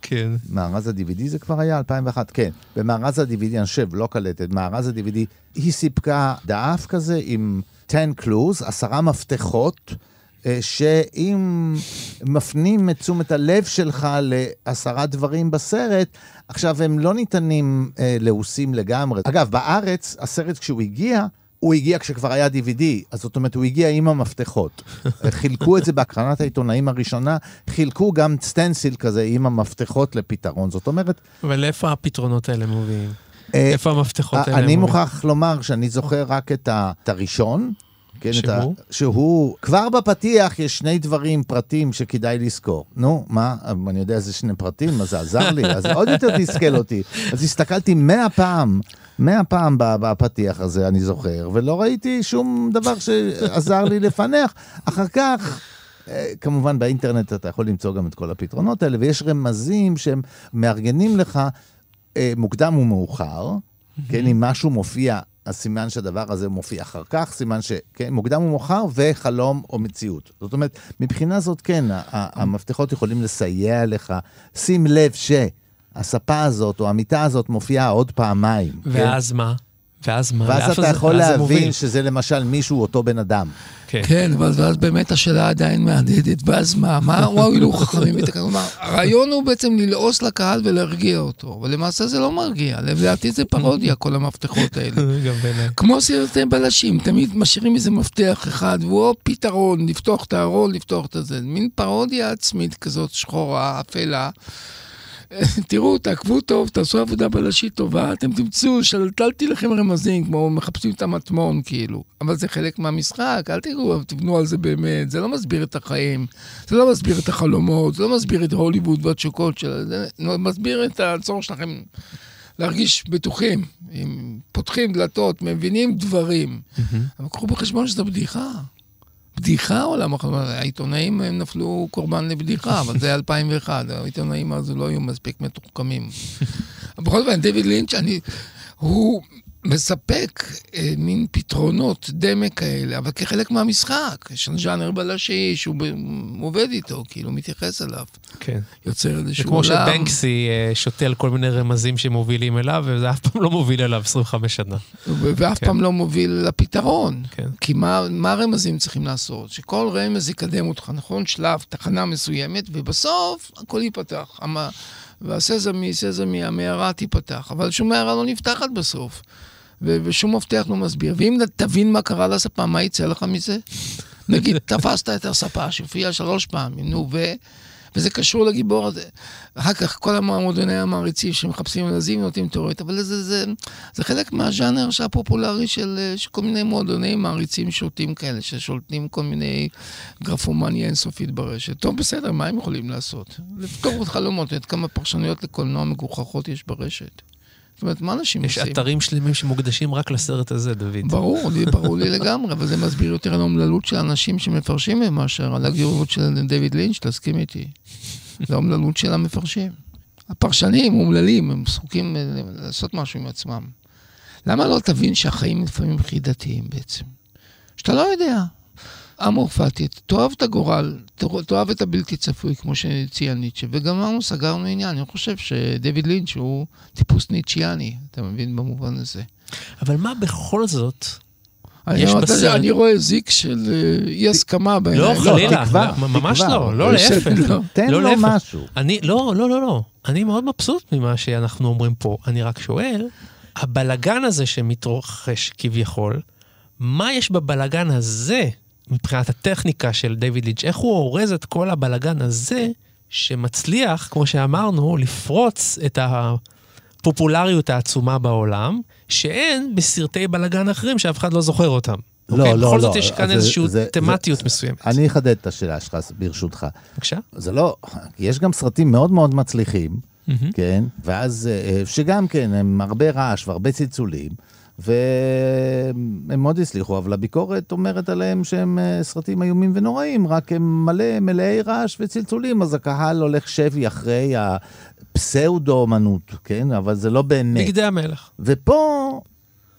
[0.01, 0.31] כן.
[0.49, 2.49] מארז ה-DVD זה כבר היה 2001, כן.
[2.75, 5.17] במארז ה-DVD, אני חושב, לא קלטת, מארז ה-DVD,
[5.55, 9.95] היא סיפקה דף כזה עם 10 clues, עשרה מפתחות, אה,
[10.61, 11.73] שאם
[12.23, 16.07] מפנים את תשומת הלב שלך לעשרה דברים בסרט,
[16.47, 19.21] עכשיו הם לא ניתנים אה, לעוסים לגמרי.
[19.25, 21.25] אגב, בארץ, הסרט כשהוא הגיע,
[21.59, 24.81] הוא הגיע כשכבר היה DVD, אז זאת אומרת, הוא הגיע עם המפתחות.
[25.39, 27.37] חילקו את זה בהקרנת העיתונאים הראשונה,
[27.69, 30.71] חילקו גם סטנסיל כזה עם המפתחות לפתרון.
[30.71, 33.09] זאת אומרת, אבל איפה הפתרונות האלה מובילים?
[33.55, 34.75] אה, איפה המפתחות האלה אני?
[34.75, 37.73] מוכרח לומר שאני זוכר רק את הראשון.
[38.23, 38.75] כן, את ה- שהוא?
[38.89, 42.85] שהוא, כבר בפתיח יש שני דברים, פרטים שכדאי לזכור.
[42.95, 43.55] נו, מה,
[43.87, 47.03] אני יודע איזה שני פרטים, אז זה עזר לי, אז עוד יותר תסכל אותי.
[47.33, 48.81] אז הסתכלתי מאה פעם,
[49.19, 54.53] מאה פעם בפתיח הזה, אני זוכר, ולא ראיתי שום דבר שעזר לי לפענח.
[54.85, 55.61] אחר כך...
[56.07, 60.21] אה, כמובן באינטרנט אתה יכול למצוא גם את כל הפתרונות האלה, ויש רמזים שהם
[60.53, 61.39] מארגנים לך
[62.17, 63.55] אה, מוקדם ומאוחר,
[64.09, 67.71] כן, אם משהו מופיע, אז סימן שהדבר הזה מופיע אחר כך, סימן ש...
[67.93, 70.31] כן, ומאוחר וחלום או מציאות.
[70.41, 74.13] זאת אומרת, מבחינה זאת כן, המפתחות יכולים לסייע לך.
[74.55, 78.73] שים לב שהספה הזאת או המיטה הזאת מופיעה עוד פעמיים.
[78.83, 78.89] כן?
[78.91, 79.55] ואז מה?
[80.07, 80.45] ואז מה?
[80.47, 81.57] ואז אתה זה- יכול זה מוביל?
[81.57, 83.47] להבין שזה למשל מישהו, אותו בן אדם.
[83.87, 84.01] כן.
[84.07, 86.99] כן, אבל ואז באמת השאלה עדיין מהדהדת, ואז מה?
[86.99, 88.51] מה הועילו חכמים בתקנון?
[88.51, 93.45] כלומר, הרעיון הוא בעצם ללעוס לקהל ולהרגיע אותו, אבל למעשה זה לא מרגיע, לדעתי זה
[93.45, 94.95] פרודיה, כל המפתחות האלה.
[95.77, 101.15] כמו סרטי בלשים, תמיד משאירים איזה מפתח אחד, והוא פתרון, לפתוח את הארון, לפתוח את
[101.15, 101.39] הזה.
[101.43, 104.29] מין פרודיה עצמית כזאת, שחורה, אפלה.
[105.67, 111.01] תראו, תעקבו טוב, תעשו עבודה בלשית טובה, אתם תמצאו, שלטלתי לכם רמזים, כמו מחפשים את
[111.01, 112.03] המטמון, כאילו.
[112.21, 116.25] אבל זה חלק מהמשחק, אל תראו, תבנו על זה באמת, זה לא מסביר את החיים,
[116.67, 120.99] זה לא מסביר את החלומות, זה לא מסביר את הוליווד והתשוקות שלה, זה מסביר את
[120.99, 121.81] הצורך שלכם
[122.59, 123.65] להרגיש בטוחים.
[123.93, 126.61] אם פותחים דלתות, מבינים דברים.
[127.19, 128.51] אבל קחו בחשבון שזו בדיחה.
[129.37, 130.47] בדיחה עולם החלומות.
[130.47, 136.09] העיתונאים הם נפלו קורבן לבדיחה, אבל זה 2001, העיתונאים אז לא היו מספיק מתוחכמים.
[137.03, 138.19] בכל אופן, דיוויד לינץ', אני,
[138.77, 139.21] הוא
[139.65, 140.43] מספק
[140.75, 144.15] אה, מין פתרונות דמה כאלה, אבל כחלק מהמשחק.
[144.31, 145.93] יש לנו ז'אנר בלשי שהוא ב-
[146.41, 148.05] עובד איתו, כאילו מתייחס אליו.
[148.39, 148.59] כן.
[148.85, 149.87] יוצר זה איזשהו כמו עולם.
[149.87, 154.55] שבנקסי אה, שותל כל מיני רמזים שמובילים אליו, וזה אף פעם לא מוביל אליו 25
[154.55, 154.77] שנה.
[155.07, 155.65] ואף כן.
[155.65, 157.23] פעם לא מוביל לפתרון.
[157.31, 157.47] כן.
[157.61, 159.51] כי מה, מה הרמזים צריכים לעשות?
[159.51, 161.25] שכל רמז יקדם אותך, נכון?
[161.25, 164.39] שלב, תחנה מסוימת, ובסוף הכל ייפתח.
[164.41, 164.57] המ...
[165.21, 167.47] והסזמי, סזמי, המערה תיפתח.
[167.51, 169.21] אבל שום מערה לא נפתחת בסוף.
[169.83, 171.13] ו- ושום מפתח לא מסביר.
[171.17, 173.57] ואם תבין מה קרה לספה, מה יצא לך מזה?
[174.29, 177.33] נגיד, תפסת את הספה שהופיעה שלוש פעמים, נו, ו...
[177.95, 179.03] וזה קשור לגיבור הזה.
[179.55, 183.45] אחר כך כל המועדוני המעריצים שמחפשים ילדים נותנים תיאוריות, אבל זה, זה,
[183.93, 189.69] זה חלק מהז'אנר הפופולרי של, של כל מיני מועדוני מעריצים שולטים כאלה, ששולטים כל מיני
[190.23, 191.79] גרפומניה אינסופית ברשת.
[191.79, 193.39] טוב, בסדר, מה הם יכולים לעשות?
[193.57, 197.32] לפתור חלומות, את כמה פרשנויות לקולנוע מגוחכות יש ברשת.
[197.75, 198.71] זאת אומרת, מה אנשים יש עושים?
[198.71, 201.07] יש אתרים שלמים שמוקדשים רק לסרט הזה, דוד.
[201.07, 205.55] ברור לי, ברור לי לגמרי, אבל זה מסביר יותר על האומללות של האנשים שמפרשים מאשר
[205.55, 207.67] על הגירובות של דיוויד לינץ', תסכים איתי.
[208.47, 209.71] זה האומללות של המפרשים.
[210.29, 212.15] הפרשנים אומללים, הם זקוקים
[212.55, 213.63] לעשות משהו עם עצמם.
[214.47, 217.03] למה לא תבין שהחיים לפעמים חידתיים בעצם?
[217.77, 218.43] שאתה לא יודע.
[219.27, 220.97] אמורפטית, תאהב את הגורל,
[221.45, 224.89] תאהב את הבלתי צפוי, כמו שציין ניטשה, וגמרנו, סגרנו עניין.
[224.89, 229.21] אני חושב שדויד לינץ' הוא טיפוס ניטשיאני, אתה מבין במובן הזה.
[229.81, 231.05] אבל מה בכל זאת
[231.95, 232.55] יש בסרט...
[232.55, 233.73] אני רואה זיק של
[234.07, 235.15] אי הסכמה בעיניי.
[235.15, 235.65] לא, חלילה,
[235.97, 237.31] ממש לא, לא, להפך.
[237.73, 238.61] תן לו משהו.
[238.77, 239.83] אני, לא, לא, לא, לא.
[240.07, 242.17] אני מאוד מבסוט ממה שאנחנו אומרים פה.
[242.27, 243.07] אני רק שואל,
[243.55, 246.21] הבלגן הזה שמתרחש כביכול,
[246.79, 248.49] מה יש בבלגן הזה
[248.91, 252.67] מבחינת הטכניקה של דיוויד לינץ', איך הוא אורז את כל הבלגן הזה,
[253.09, 261.41] שמצליח, כמו שאמרנו, לפרוץ את הפופולריות העצומה בעולם, שאין בסרטי בלגן אחרים שאף אחד לא
[261.41, 261.95] זוכר אותם.
[262.29, 262.53] לא, אוקיי?
[262.53, 262.67] לא, לא.
[262.67, 264.87] בכל זאת יש כאן איזושהי תמטיות זה, מסוימת.
[264.87, 266.67] אני אחדד את השאלה שלך, ברשותך.
[266.93, 267.17] בבקשה.
[267.35, 267.75] זה לא,
[268.19, 270.31] יש גם סרטים מאוד מאוד מצליחים, mm-hmm.
[270.53, 270.83] כן?
[271.03, 274.31] ואז, אה, שגם כן, הם הרבה רעש והרבה צלצולים.
[274.79, 281.19] והם מאוד הצליחו, אבל הביקורת אומרת עליהם שהם אה, סרטים איומים ונוראים, רק הם מלא,
[281.19, 286.71] מלאי רעש וצלצולים, אז הקהל הולך שבי אחרי הפסאודו-אומנות, כן?
[286.71, 287.67] אבל זה לא באמת.
[287.67, 288.29] בגדי המלך.
[288.39, 289.21] ופה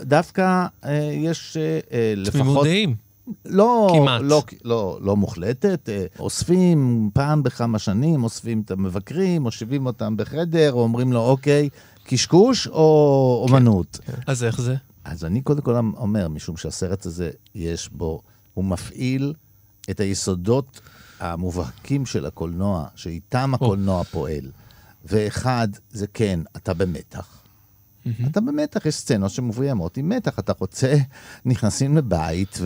[0.01, 2.43] דווקא אה, יש אה, לפחות...
[2.43, 2.95] תמימות דעים.
[3.45, 4.21] לא, כמעט.
[4.25, 10.73] לא, לא, לא מוחלטת, אה, אוספים פעם בכמה שנים, אוספים את המבקרים, מושיבים אותם בחדר,
[10.73, 11.69] אומרים לו, אוקיי,
[12.05, 13.99] קשקוש או כן, אומנות?
[14.07, 14.13] כן.
[14.27, 14.77] אז איך זה?
[15.05, 18.23] אז אני קודם כל אומר, משום שהסרט הזה, יש בו,
[18.55, 19.35] הוא מפעיל
[19.91, 20.81] את היסודות
[21.21, 24.05] המובהקים של הקולנוע, שאיתם הקולנוע או.
[24.05, 24.51] פועל.
[25.05, 27.29] ואחד, זה כן, אתה במתח.
[28.07, 28.09] Mm-hmm.
[28.31, 30.39] אתה במתח, יש סצנות שמבוימות עם מתח.
[30.39, 30.97] אתה רוצה,
[31.45, 32.59] נכנסים לבית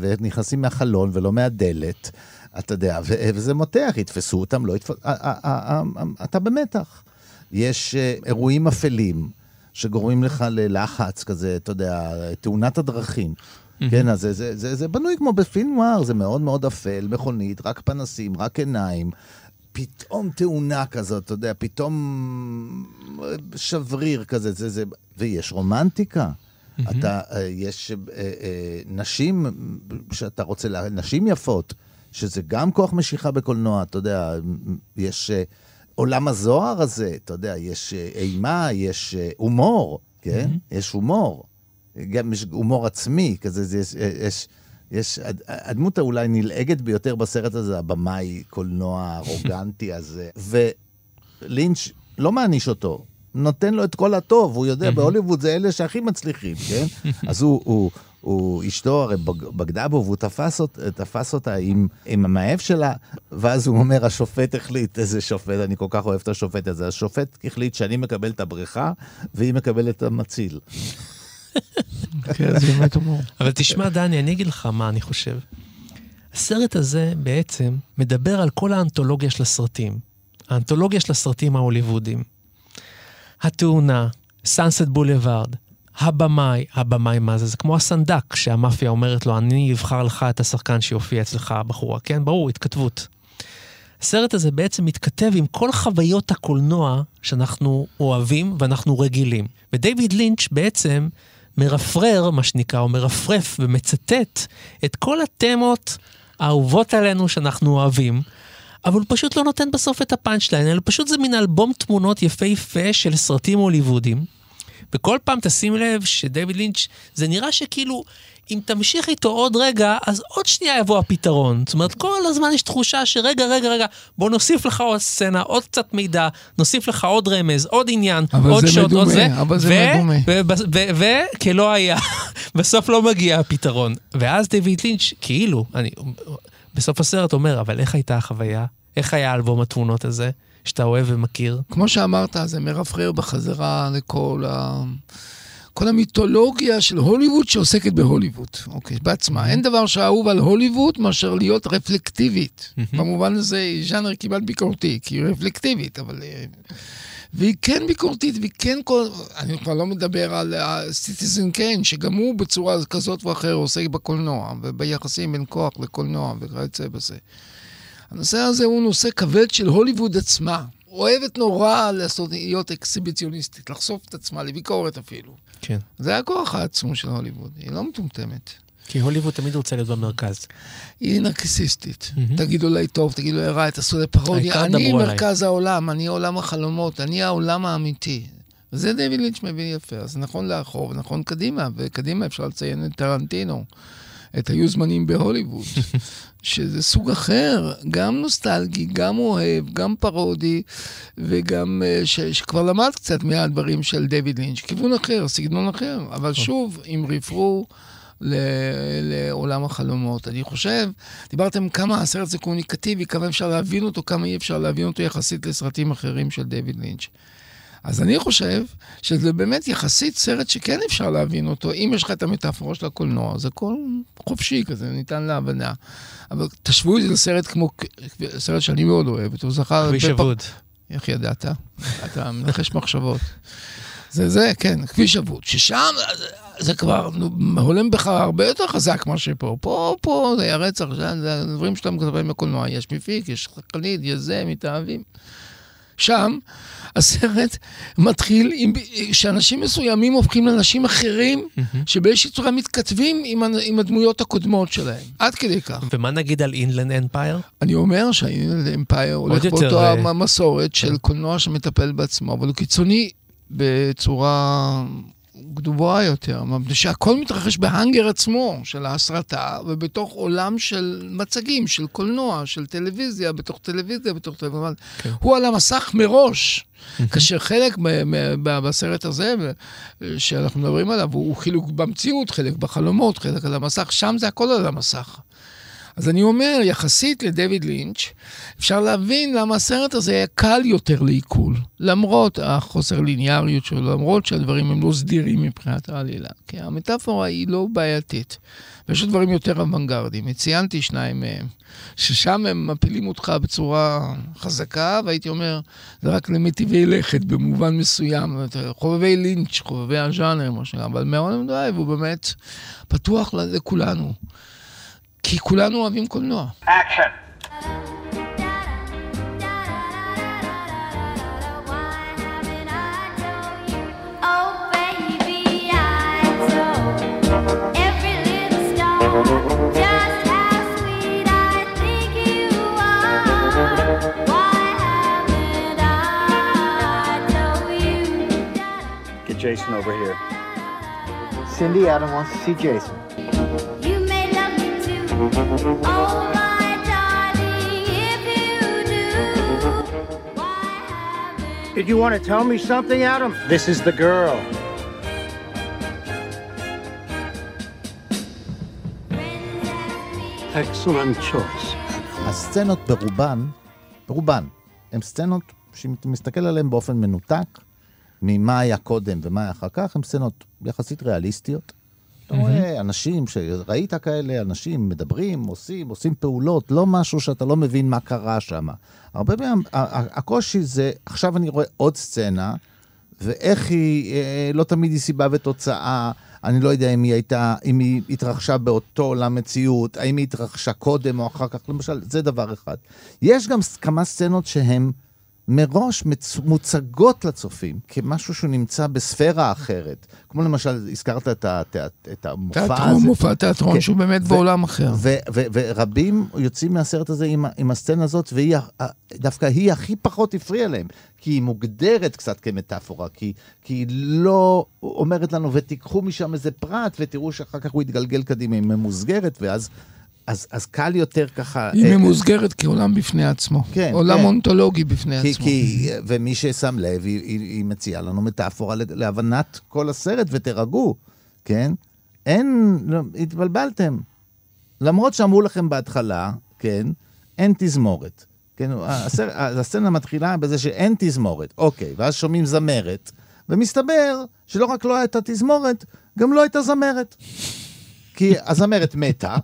[0.00, 2.10] ונכנסים מהחלון ולא מהדלת,
[2.58, 3.00] אתה יודע,
[3.34, 4.94] וזה מותח, יתפסו אותם, לא יתפסו...
[6.24, 7.02] אתה במתח.
[7.52, 9.30] יש אה, אירועים אפלים
[9.72, 13.34] שגורמים לך ללחץ כזה, אתה יודע, תאונת הדרכים.
[13.90, 17.66] כן, אז זה, זה, זה, זה בנוי כמו בפילם נואר, זה מאוד מאוד אפל, מכונית,
[17.66, 19.10] רק פנסים, רק עיניים.
[19.72, 22.86] פתאום תאונה כזאת, אתה יודע, פתאום
[23.56, 24.84] שבריר כזה, זה, זה,
[25.18, 26.30] ויש רומנטיקה.
[26.30, 26.90] Mm-hmm.
[26.90, 29.46] אתה, אה, יש אה, אה, נשים
[30.12, 31.74] שאתה רוצה, נשים יפות,
[32.12, 34.34] שזה גם כוח משיכה בקולנוע, אתה יודע,
[34.96, 35.30] יש
[36.00, 40.48] עולם הזוהר הזה, אתה יודע, יש אימה, יש הומור, כן?
[40.52, 40.74] Mm-hmm.
[40.76, 41.44] יש הומור.
[42.10, 44.48] גם יש הומור עצמי, כזה, יש, יש,
[44.90, 50.30] יש, הדמות האולי נלעגת ביותר בסרט הזה, הבמאי קולנוע הארוגנטי הזה.
[50.36, 56.00] ולינץ' לא מעניש אותו, נותן לו את כל הטוב, הוא יודע, בהוליווד זה אלה שהכי
[56.00, 56.86] מצליחים, כן?
[57.30, 59.16] אז הוא, הוא, הוא, אשתו הרי
[59.56, 62.92] בגדה בו, והוא תפס, אות, תפס אותה עם, עם המאהב שלה,
[63.32, 67.38] ואז הוא אומר, השופט החליט, איזה שופט, אני כל כך אוהב את השופט הזה, השופט
[67.44, 68.92] החליט שאני מקבל את הבריכה,
[69.34, 70.60] והיא מקבלת את המציל.
[72.34, 73.20] כן, זה באמת הומור.
[73.40, 75.38] אבל תשמע, דני, אני אגיד לך מה אני חושב.
[76.34, 79.98] הסרט הזה בעצם מדבר על כל האנתולוגיה של הסרטים.
[80.48, 82.24] האנתולוגיה של הסרטים ההוליוודיים.
[83.42, 84.08] התאונה,
[84.44, 85.56] סאנסט בולווארד,
[86.00, 87.46] הבמאי, הבמאי מה זה?
[87.46, 92.00] זה כמו הסנדק שהמאפיה אומרת לו, אני אבחר לך את השחקן שיופיע אצלך, הבחורה.
[92.00, 93.06] כן, ברור, התכתבות.
[94.02, 99.46] הסרט הזה בעצם מתכתב עם כל חוויות הקולנוע שאנחנו אוהבים ואנחנו רגילים.
[99.72, 101.08] ודייוויד לינץ' בעצם
[101.56, 104.46] מרפרר, מה שנקרא, או מרפרף ומצטט
[104.84, 105.98] את כל התמות
[106.40, 108.22] האהובות עלינו שאנחנו אוהבים,
[108.84, 111.72] אבל הוא פשוט לא נותן בסוף את ה punch line, אלא פשוט זה מין אלבום
[111.78, 114.39] תמונות יפהפה של סרטים הוליוודים.
[114.94, 118.04] וכל פעם תשים לב שדייוויד לינץ', זה נראה שכאילו,
[118.50, 121.64] אם תמשיך איתו עוד רגע, אז עוד שנייה יבוא הפתרון.
[121.66, 123.86] זאת אומרת, כל הזמן יש תחושה שרגע, רגע, רגע,
[124.18, 128.66] בוא נוסיף לך עוד סצנה, עוד קצת מידע, נוסיף לך עוד רמז, עוד עניין, עוד
[128.66, 129.26] שוט, עוד זה.
[129.40, 130.14] אבל זה מדומה.
[131.34, 131.98] וכלא היה,
[132.54, 133.94] בסוף לא מגיע הפתרון.
[134.14, 135.90] ואז דייוויד לינץ', כאילו, אני,
[136.74, 138.66] בסוף הסרט אומר, אבל איך הייתה החוויה?
[138.96, 140.30] איך היה אלבום התמונות הזה?
[140.64, 141.60] שאתה אוהב ומכיר?
[141.70, 144.84] כמו שאמרת, זה מרפרר בחזרה לכל ה...
[145.74, 149.50] כל המיתולוגיה של הוליווד שעוסקת בהוליווד, אוקיי, בעצמה.
[149.50, 152.74] אין דבר שאהוב על הוליווד מאשר להיות רפלקטיבית.
[152.92, 156.22] במובן הזה, ז'אנר כמעט ביקורתי, כי היא רפלקטיבית, אבל...
[156.22, 156.44] אה,
[157.34, 159.08] והיא כן ביקורתית, והיא כן כל...
[159.36, 160.54] אני כבר לא מדבר על
[160.92, 166.88] Citizen Kane, שגם הוא בצורה כזאת או אחרת עוסק בקולנוע, וביחסים בין כוח לקולנוע וכיוצא
[166.88, 167.16] בזה.
[168.10, 170.64] הנושא הזה הוא נושא כבד של הוליווד עצמה.
[170.92, 175.36] אוהבת נורא לעשות, להיות אקסיביציוניסטית, לחשוף את עצמה לביקורת אפילו.
[175.60, 175.78] כן.
[175.98, 178.50] זה הכוח העצום של הוליווד, היא לא מטומטמת.
[178.86, 180.46] כי הוליווד תמיד רוצה להיות במרכז.
[181.00, 182.12] היא נרקסיסטית.
[182.14, 182.36] Mm-hmm.
[182.36, 184.64] תגידו לי טוב, תגידו לי רע, תעשו לי פרודיה.
[184.64, 185.50] אני מרכז עליי.
[185.50, 188.26] העולם, אני עולם החלומות, אני העולם האמיתי.
[188.72, 189.96] וזה דיוויד לינץ' מבין יפה.
[189.96, 193.64] אז נכון לאחור ונכון קדימה, וקדימה אפשר לציין את טרנטינו.
[194.38, 195.64] את היו זמנים בהוליווד,
[196.42, 200.62] שזה סוג אחר, גם נוסטלגי, גם אוהב, גם פרודי,
[201.18, 206.32] וגם uh, ש, שכבר למד קצת מהדברים של דיוויד לינץ', כיוון אחר, סגנון אחר, אבל
[206.32, 207.66] שוב, עם רפרור
[208.20, 210.28] לעולם החלומות.
[210.28, 210.90] אני חושב,
[211.30, 215.46] דיברתם כמה הסרט זה קומוניקטיבי, כמה אפשר להבין אותו, כמה אי אפשר להבין אותו יחסית
[215.46, 217.06] לסרטים אחרים של דיוויד לינץ'.
[217.84, 218.64] אז אני חושב
[219.02, 223.38] שזה באמת יחסית סרט שכן אפשר להבין אותו, אם יש לך את המטאפורה של הקולנוע,
[223.38, 223.74] זה הכל
[224.28, 225.72] חופשי כזה, ניתן להבנה.
[226.30, 227.70] אבל תשוו את זה לסרט כמו,
[228.38, 229.86] סרט שאני מאוד אוהב, הוא זכה...
[229.88, 230.42] כביש אבוד.
[230.90, 231.46] איך ידעת?
[232.04, 233.20] אתה מנחש מחשבות.
[234.10, 235.94] זה זה, כן, כביש אבוד, ששם
[236.58, 237.10] זה כבר
[237.56, 239.56] הולם בך הרבה יותר חזק מה שפה.
[239.60, 244.44] פה, פה זה הרצח, זה הדברים שאתה מקבל בקולנוע, יש מפיק, יש חקלית, יש זה,
[244.46, 245.02] מתאהבים.
[246.00, 246.38] שם
[246.96, 247.56] הסרט
[247.98, 248.72] מתחיל עם
[249.12, 251.48] שאנשים מסוימים הופכים לאנשים אחרים,
[251.86, 255.04] שבאיזושהי צורה מתכתבים עם, עם הדמויות הקודמות שלהם.
[255.18, 255.84] עד כדי כך.
[255.92, 257.38] ומה נגיד על אינלנד אמפייר?
[257.62, 263.10] אני אומר שהאינלנד אמפייר הולך באותו אה, המסורת של קולנוע שמטפל בעצמו, אבל הוא קיצוני
[263.50, 264.84] בצורה
[265.54, 272.66] גבוהה יותר, שהכל מתרחש בהאנגר עצמו של ההסרטה, ובתוך עולם של מצגים, של קולנוע, של
[272.66, 274.70] טלוויזיה, בתוך טלוויזיה, בתוך טלוויזיה.
[274.98, 275.10] כן.
[275.20, 276.64] הוא על המסך מראש.
[277.10, 277.76] כאשר חלק
[278.42, 279.34] בסרט הזה,
[280.18, 284.66] שאנחנו מדברים עליו, הוא חילוק במציאות, חלק בחלומות, חלק על המסך, שם זה הכל על
[284.66, 285.20] המסך.
[286.00, 287.98] אז אני אומר, יחסית לדויד לינץ',
[288.58, 294.70] אפשר להבין למה הסרט הזה היה קל יותר לעיכול, למרות החוסר ליניאריות שלו, למרות שהדברים
[294.70, 296.28] הם לא סדירים מבחינת העלילה.
[296.48, 298.38] כי המטאפורה היא לא בעייתית.
[298.88, 300.32] ויש דברים יותר אוונגרדיים.
[300.32, 301.46] ציינתי שניים מהם,
[301.96, 305.60] ששם הם מפילים אותך בצורה חזקה, והייתי אומר,
[306.02, 308.46] זה רק למטיבי לכת במובן מסוים.
[308.70, 312.32] חובבי לינץ', חובבי הז'אנר, מה שנקרא, אבל מלהולנד דרייב הוא באמת
[312.88, 314.12] פתוח לכולנו.
[315.23, 316.45] כי כולנו אוהבים קולנוע.
[316.65, 317.09] אקשן!
[339.45, 340.17] Jason over here.
[341.55, 343.68] Cindy, Adam wants to see Jason.
[345.20, 345.28] Did
[351.88, 353.32] you want to tell me something, Adam?
[353.46, 354.38] This is the girl.
[360.54, 361.76] Excellent choice.
[362.26, 363.46] הסצנות ברובן,
[364.08, 364.44] ברובן,
[364.92, 367.58] הן סצנות שאתה מסתכל עליהן באופן מנותק
[368.22, 371.79] ממה היה קודם ומה היה אחר כך, הן סצנות יחסית ריאליסטיות.
[372.30, 377.90] אתה רואה אנשים שראית כאלה, אנשים מדברים, עושים, עושים פעולות, לא משהו שאתה לא מבין
[377.90, 378.66] מה קרה שם.
[379.14, 382.54] הרבה פעמים, הקושי זה, עכשיו אני רואה עוד סצנה,
[383.20, 386.12] ואיך היא, אה, לא תמיד היא סיבה ותוצאה.
[386.44, 390.72] אני לא יודע אם היא הייתה, אם היא התרחשה באותו עולם מציאות, האם היא התרחשה
[390.72, 392.76] קודם או אחר כך, למשל, זה דבר אחד.
[393.22, 394.90] יש גם כמה סצנות שהן
[395.50, 396.04] מראש
[396.44, 400.06] מוצגות לצופים כמשהו שהוא נמצא בספירה אחרת.
[400.28, 403.06] כמו למשל, הזכרת את, התיאט, את המופע תיאטרון, הזה.
[403.06, 403.80] מופע תיאטרון כן.
[403.80, 404.92] שהוא באמת ו- בעולם אחר.
[405.52, 408.56] ורבים יוצאים מהסרט הזה עם, עם הסצנה הזאת, והיא
[409.12, 410.86] דווקא היא הכי פחות הפריעה להם.
[411.18, 413.32] כי היא מוגדרת קצת כמטאפורה, כי,
[413.62, 418.54] כי היא לא אומרת לנו, ותיקחו משם איזה פרט, ותראו שאחר כך הוא יתגלגל קדימה,
[418.54, 419.70] היא ממוסגרת, ואז
[420.30, 421.70] אז, אז קל יותר ככה...
[421.72, 423.62] היא אה, ממוסגרת כעולם בפני עצמו.
[423.72, 424.24] כן, עולם כן.
[424.24, 425.44] אונתולוגי בפני כי, עצמו.
[425.44, 430.96] כי, ומי ששם לב, היא, היא, היא מציעה לנו מטאפורה להבנת כל הסרט, ותירגעו,
[431.44, 431.72] כן?
[432.26, 433.98] אין, לא, התבלבלתם.
[434.80, 436.86] למרות שאמרו לכם בהתחלה, כן,
[437.38, 438.24] אין תזמורת.
[438.56, 438.70] כן,
[439.34, 443.12] הסצנה מתחילה בזה שאין תזמורת, אוקיי, ואז שומעים זמרת,
[443.48, 445.84] ומסתבר שלא רק לא הייתה תזמורת,
[446.18, 447.16] גם לא הייתה זמרת.
[448.20, 449.36] כי הזמרת מתה,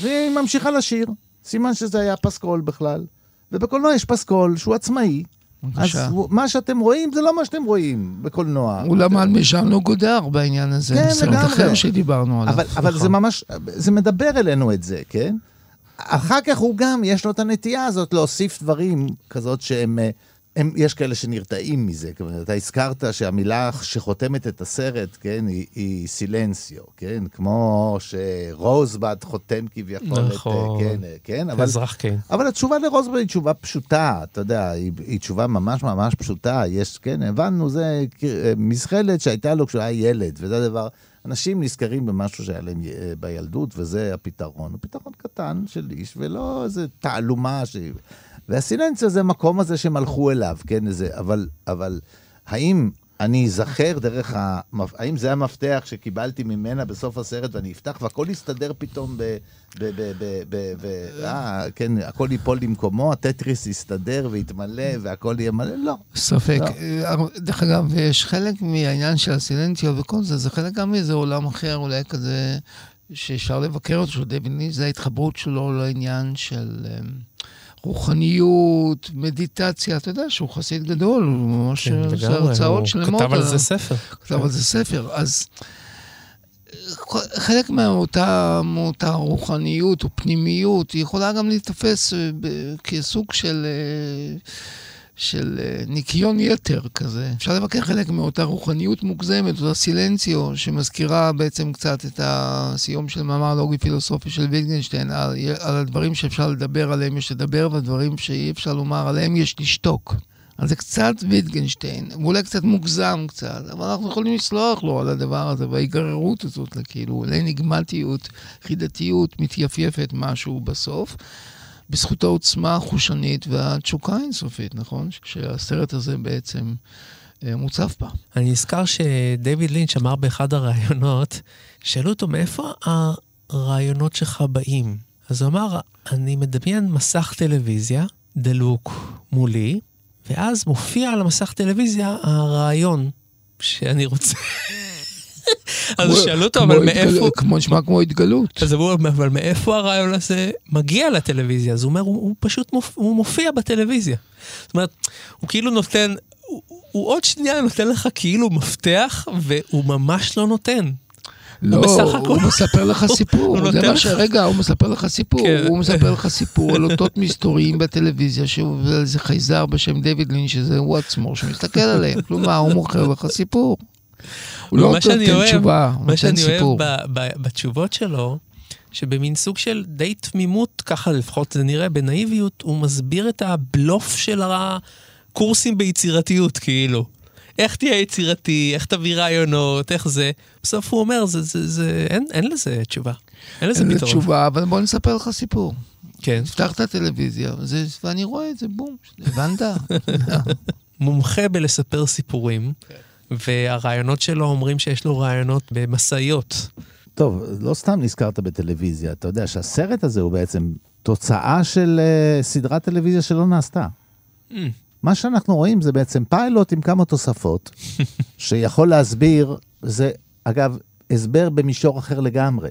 [0.00, 1.06] והיא ממשיכה לשיר.
[1.44, 3.04] סימן שזה היה פסקול בכלל.
[3.52, 5.22] ובקולנוע יש פסקול שהוא עצמאי.
[5.62, 6.06] בבקשה.
[6.06, 8.82] אז מה שאתם רואים זה לא מה שאתם רואים בקולנוע.
[8.86, 10.94] הוא למד משאנו גודר בעניין הזה.
[10.94, 11.46] כן, סרט לגמרי.
[11.46, 12.54] אחר שדיברנו עליו.
[12.54, 13.02] אבל, אבל נכון.
[13.02, 15.36] זה ממש, זה מדבר אלינו את זה, כן?
[15.98, 20.10] אחר כך הוא גם, יש לו את הנטייה הזאת להוסיף דברים כזאת שהם, אה,
[20.58, 22.12] הם, יש כאלה שנרתעים מזה.
[22.16, 27.24] כלומר, אתה הזכרת שהמילה שחותמת את הסרט, כן, היא, היא סילנסיו, כן?
[27.32, 30.80] כמו שרוזבד חותם כביכול נכון.
[30.80, 31.64] את, כן, כן, אבל...
[31.64, 32.16] אזרח כן.
[32.30, 36.62] אבל התשובה לרוזבד היא תשובה פשוטה, אתה יודע, היא, היא תשובה ממש ממש פשוטה.
[36.68, 40.88] יש, כן, הבנו, זה אה, מזחלת שהייתה לו כשהוא היה ילד, וזה הדבר,
[41.24, 44.72] אנשים נזכרים במשהו שהיה להם אה, בילדות, וזה הפתרון.
[44.72, 47.76] הוא פתרון קטן של איש, ולא איזה תעלומה ש...
[48.48, 52.00] והסילנציה זה המקום הזה שהם הלכו אליו, כן, איזה, אבל, אבל
[52.46, 52.90] האם
[53.20, 54.60] אני אזכר דרך ה...
[54.98, 59.22] האם זה המפתח שקיבלתי ממנה בסוף הסרט ואני אפתח והכל יסתדר פתאום ב...
[59.78, 59.84] ב...
[59.84, 60.12] ב...
[60.18, 60.42] ב...
[60.48, 60.74] ב...
[60.82, 60.86] ב...
[61.24, 65.76] אה, כן, הכל ייפול למקומו, הטטריס יסתדר ויתמלא והכל יהיה מלא?
[65.76, 65.94] לא.
[66.14, 66.60] ספק.
[66.60, 66.66] לא.
[66.66, 71.46] אה, דרך אגב, יש חלק מהעניין של הסילנטיו וכל זה, זה חלק גם מאיזה עולם
[71.46, 72.58] אחר, אולי כזה,
[73.12, 76.98] שאפשר לבקר אותו, של דייוויד לינץ', זה ההתחברות שלו לעניין של אה,
[77.82, 83.22] רוחניות, מדיטציה, אתה יודע שהוא חסיד גדול, הוא ממש כן, עושה לגמרי, הרצאות הוא שלמות.
[83.22, 83.94] כתב על אה, זה ספר.
[84.10, 85.46] כתב על זה ספר, אז
[87.14, 92.30] אה, חלק מאותה, מאותה רוחניות או פנימיות, היא יכולה גם להיתפס אה,
[92.84, 94.38] כסוג של, אה,
[95.18, 97.32] של אה, ניקיון יתר כזה.
[97.36, 103.54] אפשר לבקר חלק מאותה רוחניות מוגזמת, אותה סילנציו, שמזכירה בעצם קצת את הסיום של מאמר
[103.54, 108.74] לוגי פילוסופי של ויטגנשטיין, על, על הדברים שאפשר לדבר עליהם יש לדבר, והדברים שאי אפשר
[108.74, 110.14] לומר עליהם יש לשתוק.
[110.58, 115.48] אז זה קצת ויטגנשטיין, ואולי קצת מוגזם קצת, אבל אנחנו יכולים לסלוח לו על הדבר
[115.48, 118.28] הזה, וההיגררות הזאת, כאילו, לאניגמטיות,
[118.62, 121.16] חידתיות, מתייפייפת משהו בסוף,
[121.90, 125.08] בזכות העוצמה החושנית והתשוקה האינסופית, נכון?
[125.24, 126.74] שהסרט הזה בעצם
[127.46, 128.08] אה, מוצף בה.
[128.36, 131.40] אני נזכר שדייוויד לינץ' אמר באחד הראיונות,
[131.82, 132.70] שאלו אותו, מאיפה
[133.50, 134.96] הרעיונות שלך באים?
[135.28, 135.80] אז הוא אמר,
[136.12, 139.80] אני מדמיין מסך טלוויזיה, דלוק מולי,
[140.30, 143.10] ואז מופיע על המסך טלוויזיה הרעיון
[143.60, 144.36] שאני רוצה.
[145.98, 147.28] אז שאלו אותו, אבל מאיפה...
[147.36, 148.62] כמו, נשמע כמו התגלות.
[148.62, 151.72] אז אמרו, אבל מאיפה הרעיון הזה מגיע לטלוויזיה?
[151.72, 154.16] אז הוא אומר, הוא, הוא פשוט מופיע, הוא בטלוויזיה.
[154.66, 154.90] זאת אומרת,
[155.40, 156.14] הוא כאילו נותן,
[156.46, 160.90] הוא, הוא עוד שנייה נותן לך כאילו מפתח, והוא ממש לא נותן.
[161.62, 163.58] לא, בסך הכל- הוא מספר לך סיפור.
[163.58, 164.06] הוא זה מה ש...
[164.06, 165.40] רגע, הוא מספר לך סיפור.
[165.40, 165.64] כן.
[165.68, 170.78] הוא מספר לך סיפור על אותות מסתוריים בטלוויזיה, שהוא איזה חייזר בשם דיוויד לין, שזה
[170.78, 172.20] הוא עצמו, שמסתכל עליהם.
[172.22, 173.76] כלומר, הוא מוכר לך סיפור.
[174.68, 176.78] הוא לא מה שאני נותן תשובה, הוא מה נותן שאני סיפור.
[176.80, 178.38] אוהב ב, ב, בתשובות שלו,
[178.92, 184.42] שבמין סוג של די תמימות, ככה לפחות זה נראה, בנאיביות, הוא מסביר את הבלוף של
[184.44, 187.04] הקורסים ביצירתיות, כאילו.
[187.58, 190.30] איך תהיה יצירתי, איך תביא רעיונות, איך זה.
[190.62, 193.12] בסוף הוא אומר, זה, זה, זה, אין, אין לזה תשובה.
[193.60, 194.10] אין לזה אין לי פתרון.
[194.10, 195.74] תשובה, אבל בוא נספר לך סיפור.
[196.22, 196.42] כן.
[196.44, 198.96] תפתח את הטלוויזיה, זה- ואני רואה את זה, בום,
[199.26, 199.62] הבנת?
[201.00, 202.72] מומחה בלספר סיפורים,
[203.30, 206.68] והרעיונות שלו אומרים שיש לו רעיונות במשאיות.
[207.14, 210.72] טוב, לא סתם נזכרת בטלוויזיה, אתה יודע שהסרט הזה הוא בעצם
[211.02, 213.86] תוצאה של uh, סדרת טלוויזיה שלא נעשתה.
[214.50, 214.54] Mm.
[215.02, 217.70] מה שאנחנו רואים זה בעצם פיילוט עם כמה תוספות,
[218.38, 220.10] שיכול להסביר, זה
[220.44, 220.78] אגב,
[221.10, 222.70] הסבר במישור אחר לגמרי.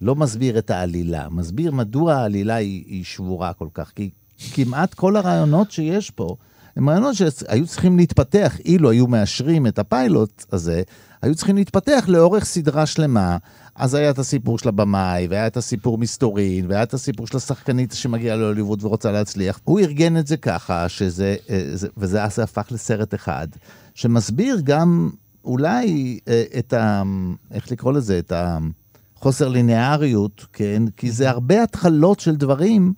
[0.00, 3.92] לא מסביר את העלילה, מסביר מדוע העלילה היא, היא שבורה כל כך.
[3.94, 4.10] כי
[4.52, 6.36] כמעט כל הרעיונות שיש פה,
[6.76, 10.82] הם רעיונות שהיו צריכים להתפתח, אילו היו מאשרים את הפיילוט הזה,
[11.22, 13.36] היו צריכים להתפתח לאורך סדרה שלמה.
[13.74, 17.92] אז היה את הסיפור של הבמאי, והיה את הסיפור מסתורין, והיה את הסיפור של השחקנית
[17.92, 19.60] שמגיעה להוליווד ורוצה להצליח.
[19.64, 23.48] הוא ארגן את זה ככה, שזה, אה, זה, וזה אז הפך לסרט אחד,
[23.94, 25.10] שמסביר גם
[25.44, 27.02] אולי אה, את ה...
[27.50, 28.18] איך לקרוא לזה?
[28.18, 28.32] את
[29.16, 30.82] החוסר ליניאריות, כן?
[30.96, 32.92] כי זה הרבה התחלות של דברים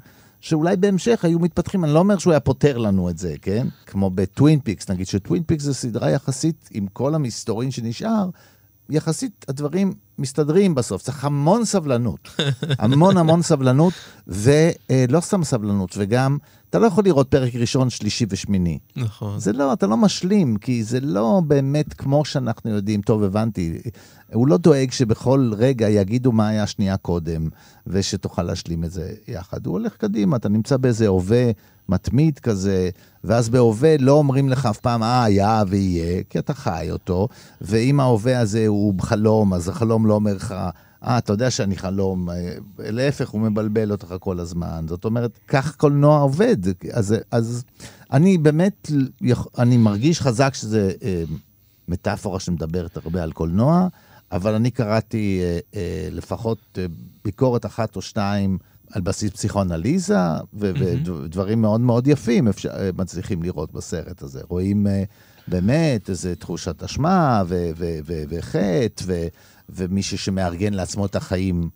[0.45, 1.85] שאולי בהמשך היו מתפתחים.
[1.85, 3.67] אני לא אומר שהוא היה פותר לנו את זה, כן?
[3.87, 8.31] כמו בטווין פיקס, נגיד שטווין פיקס זו סדרה יחסית, עם כל המסתורין שנשאר,
[8.91, 12.29] יחסית הדברים מסתדרים בסוף, צריך המון סבלנות.
[12.79, 13.93] המון המון סבלנות,
[14.27, 16.39] ולא סתם סבלנות, וגם,
[16.71, 18.79] אתה לא יכול לראות פרק ראשון, שלישי ושמיני.
[18.97, 19.39] נכון.
[19.39, 23.79] זה לא, אתה לא משלים, כי זה לא באמת כמו שאנחנו יודעים, טוב, הבנתי.
[24.33, 27.49] הוא לא דואג שבכל רגע יגידו מה היה שנייה קודם,
[27.87, 29.67] ושתוכל להשלים את זה יחד.
[29.67, 31.51] הוא הולך קדימה, אתה נמצא באיזה הווה
[31.89, 32.91] מתמיד כזה,
[33.25, 37.29] ואז בהווה לא אומרים לך אף פעם, אה, היה ויהיה, כי אתה חי אותו,
[37.61, 40.55] ואם ההווה הזה הוא חלום, אז החלום לא אומר לך,
[41.05, 42.29] אה, אתה יודע שאני חלום,
[42.79, 44.85] להפך, הוא מבלבל אותך כל הזמן.
[44.89, 46.57] זאת אומרת, כך קולנוע עובד.
[46.93, 47.65] אז, אז
[48.13, 48.91] אני באמת,
[49.59, 51.25] אני מרגיש חזק שזה אה,
[51.89, 53.89] מטאפורה שמדברת הרבה על קולנוע,
[54.33, 56.87] אבל אני קראתי אה, אה, לפחות אה,
[57.25, 58.59] ביקורת אחת או שתיים
[58.93, 60.19] על בסיס פסיכואנליזה,
[60.55, 64.41] ודברים מאוד מאוד יפים אפשר, מצליחים לראות בסרט הזה.
[64.49, 64.87] רואים
[65.49, 67.43] באמת איזו תחושת אשמה
[68.29, 69.05] וחטא,
[69.69, 71.69] ומישהו שמארגן לעצמו את החיים.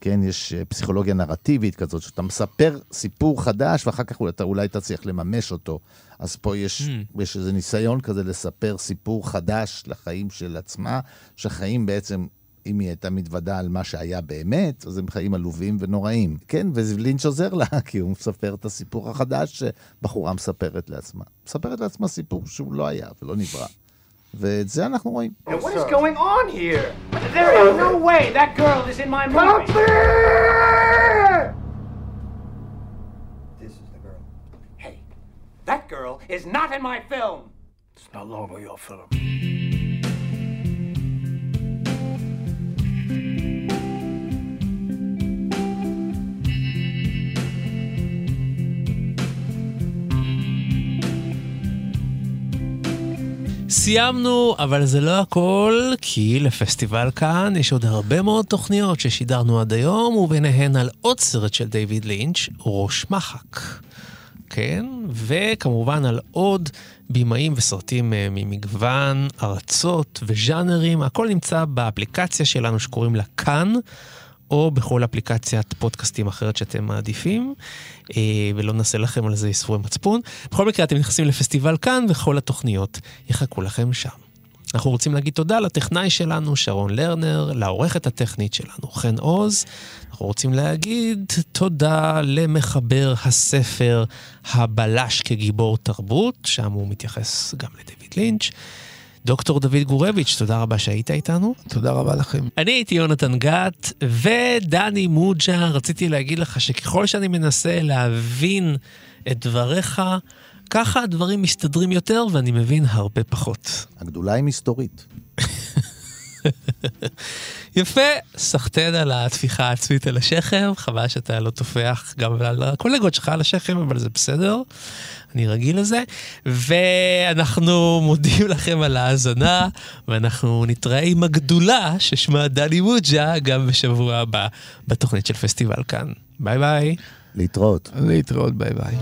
[0.00, 5.52] כן, יש פסיכולוגיה נרטיבית כזאת, שאתה מספר סיפור חדש, ואחר כך אתה אולי תצליח לממש
[5.52, 5.80] אותו.
[6.18, 7.22] אז פה יש, mm.
[7.22, 11.00] יש איזה ניסיון כזה לספר סיפור חדש לחיים של עצמה,
[11.36, 12.26] שהחיים בעצם
[12.66, 16.36] אם היא הייתה מתוודה על מה שהיה באמת, אז הם חיים עלובים ונוראים.
[16.48, 19.64] כן, ולינץ' עוזר לה, כי הוא מספר את הסיפור החדש
[20.00, 21.24] שבחורה מספרת לעצמה.
[21.46, 23.66] מספרת לעצמה סיפור שהוא לא היה ולא נברא.
[24.34, 25.30] ואת זה אנחנו רואים.
[27.36, 29.66] There is no way that girl is in my movie.
[33.60, 34.18] This is the girl.
[34.78, 35.00] Hey,
[35.66, 37.50] that girl is not in my film.
[37.94, 39.10] It's no longer your film.
[53.78, 59.72] סיימנו, אבל זה לא הכל, כי לפסטיבל כאן יש עוד הרבה מאוד תוכניות ששידרנו עד
[59.72, 63.60] היום, וביניהן על עוד סרט של דיוויד לינץ', ראש מחק.
[64.50, 66.68] כן, וכמובן על עוד
[67.10, 73.72] בימאים וסרטים אה, ממגוון ארצות וז'אנרים, הכל נמצא באפליקציה שלנו שקוראים לה כאן.
[74.50, 77.54] או בכל אפליקציית פודקאסטים אחרת שאתם מעדיפים,
[78.16, 78.22] אה,
[78.54, 80.20] ולא נעשה לכם על זה ייסורי מצפון.
[80.50, 84.08] בכל מקרה, אתם נכנסים לפסטיבל כאן, וכל התוכניות יחכו לכם שם.
[84.74, 89.64] אנחנו רוצים להגיד תודה לטכנאי שלנו, שרון לרנר, לעורכת הטכנית שלנו, חן עוז.
[90.10, 94.04] אנחנו רוצים להגיד תודה למחבר הספר
[94.44, 98.50] הבלש כגיבור תרבות, שם הוא מתייחס גם לדיוויד לינץ'.
[99.26, 101.54] דוקטור דוד גורביץ', תודה רבה שהיית איתנו.
[101.68, 102.44] תודה רבה לכם.
[102.58, 108.76] אני הייתי יונתן גת, ודני מוג'ה, רציתי להגיד לך שככל שאני מנסה להבין
[109.30, 110.02] את דבריך,
[110.70, 113.86] ככה הדברים מסתדרים יותר ואני מבין הרבה פחות.
[114.00, 115.06] הגדולה היא מסתורית.
[117.76, 118.00] יפה,
[118.36, 123.40] סחטיין על הטפיחה העצמית על השכם, חבל שאתה לא טופח גם על הקולגות שלך על
[123.40, 124.62] השכם, אבל זה בסדר,
[125.34, 126.02] אני רגיל לזה.
[126.46, 129.68] ואנחנו מודים לכם על ההאזנה,
[130.08, 134.46] ואנחנו נתראה עם הגדולה ששמה דני מוג'ה גם בשבוע הבא
[134.88, 136.12] בתוכנית של פסטיבל כאן.
[136.40, 136.96] ביי ביי.
[137.34, 137.90] להתראות.
[137.94, 138.96] להתראות, ביי ביי.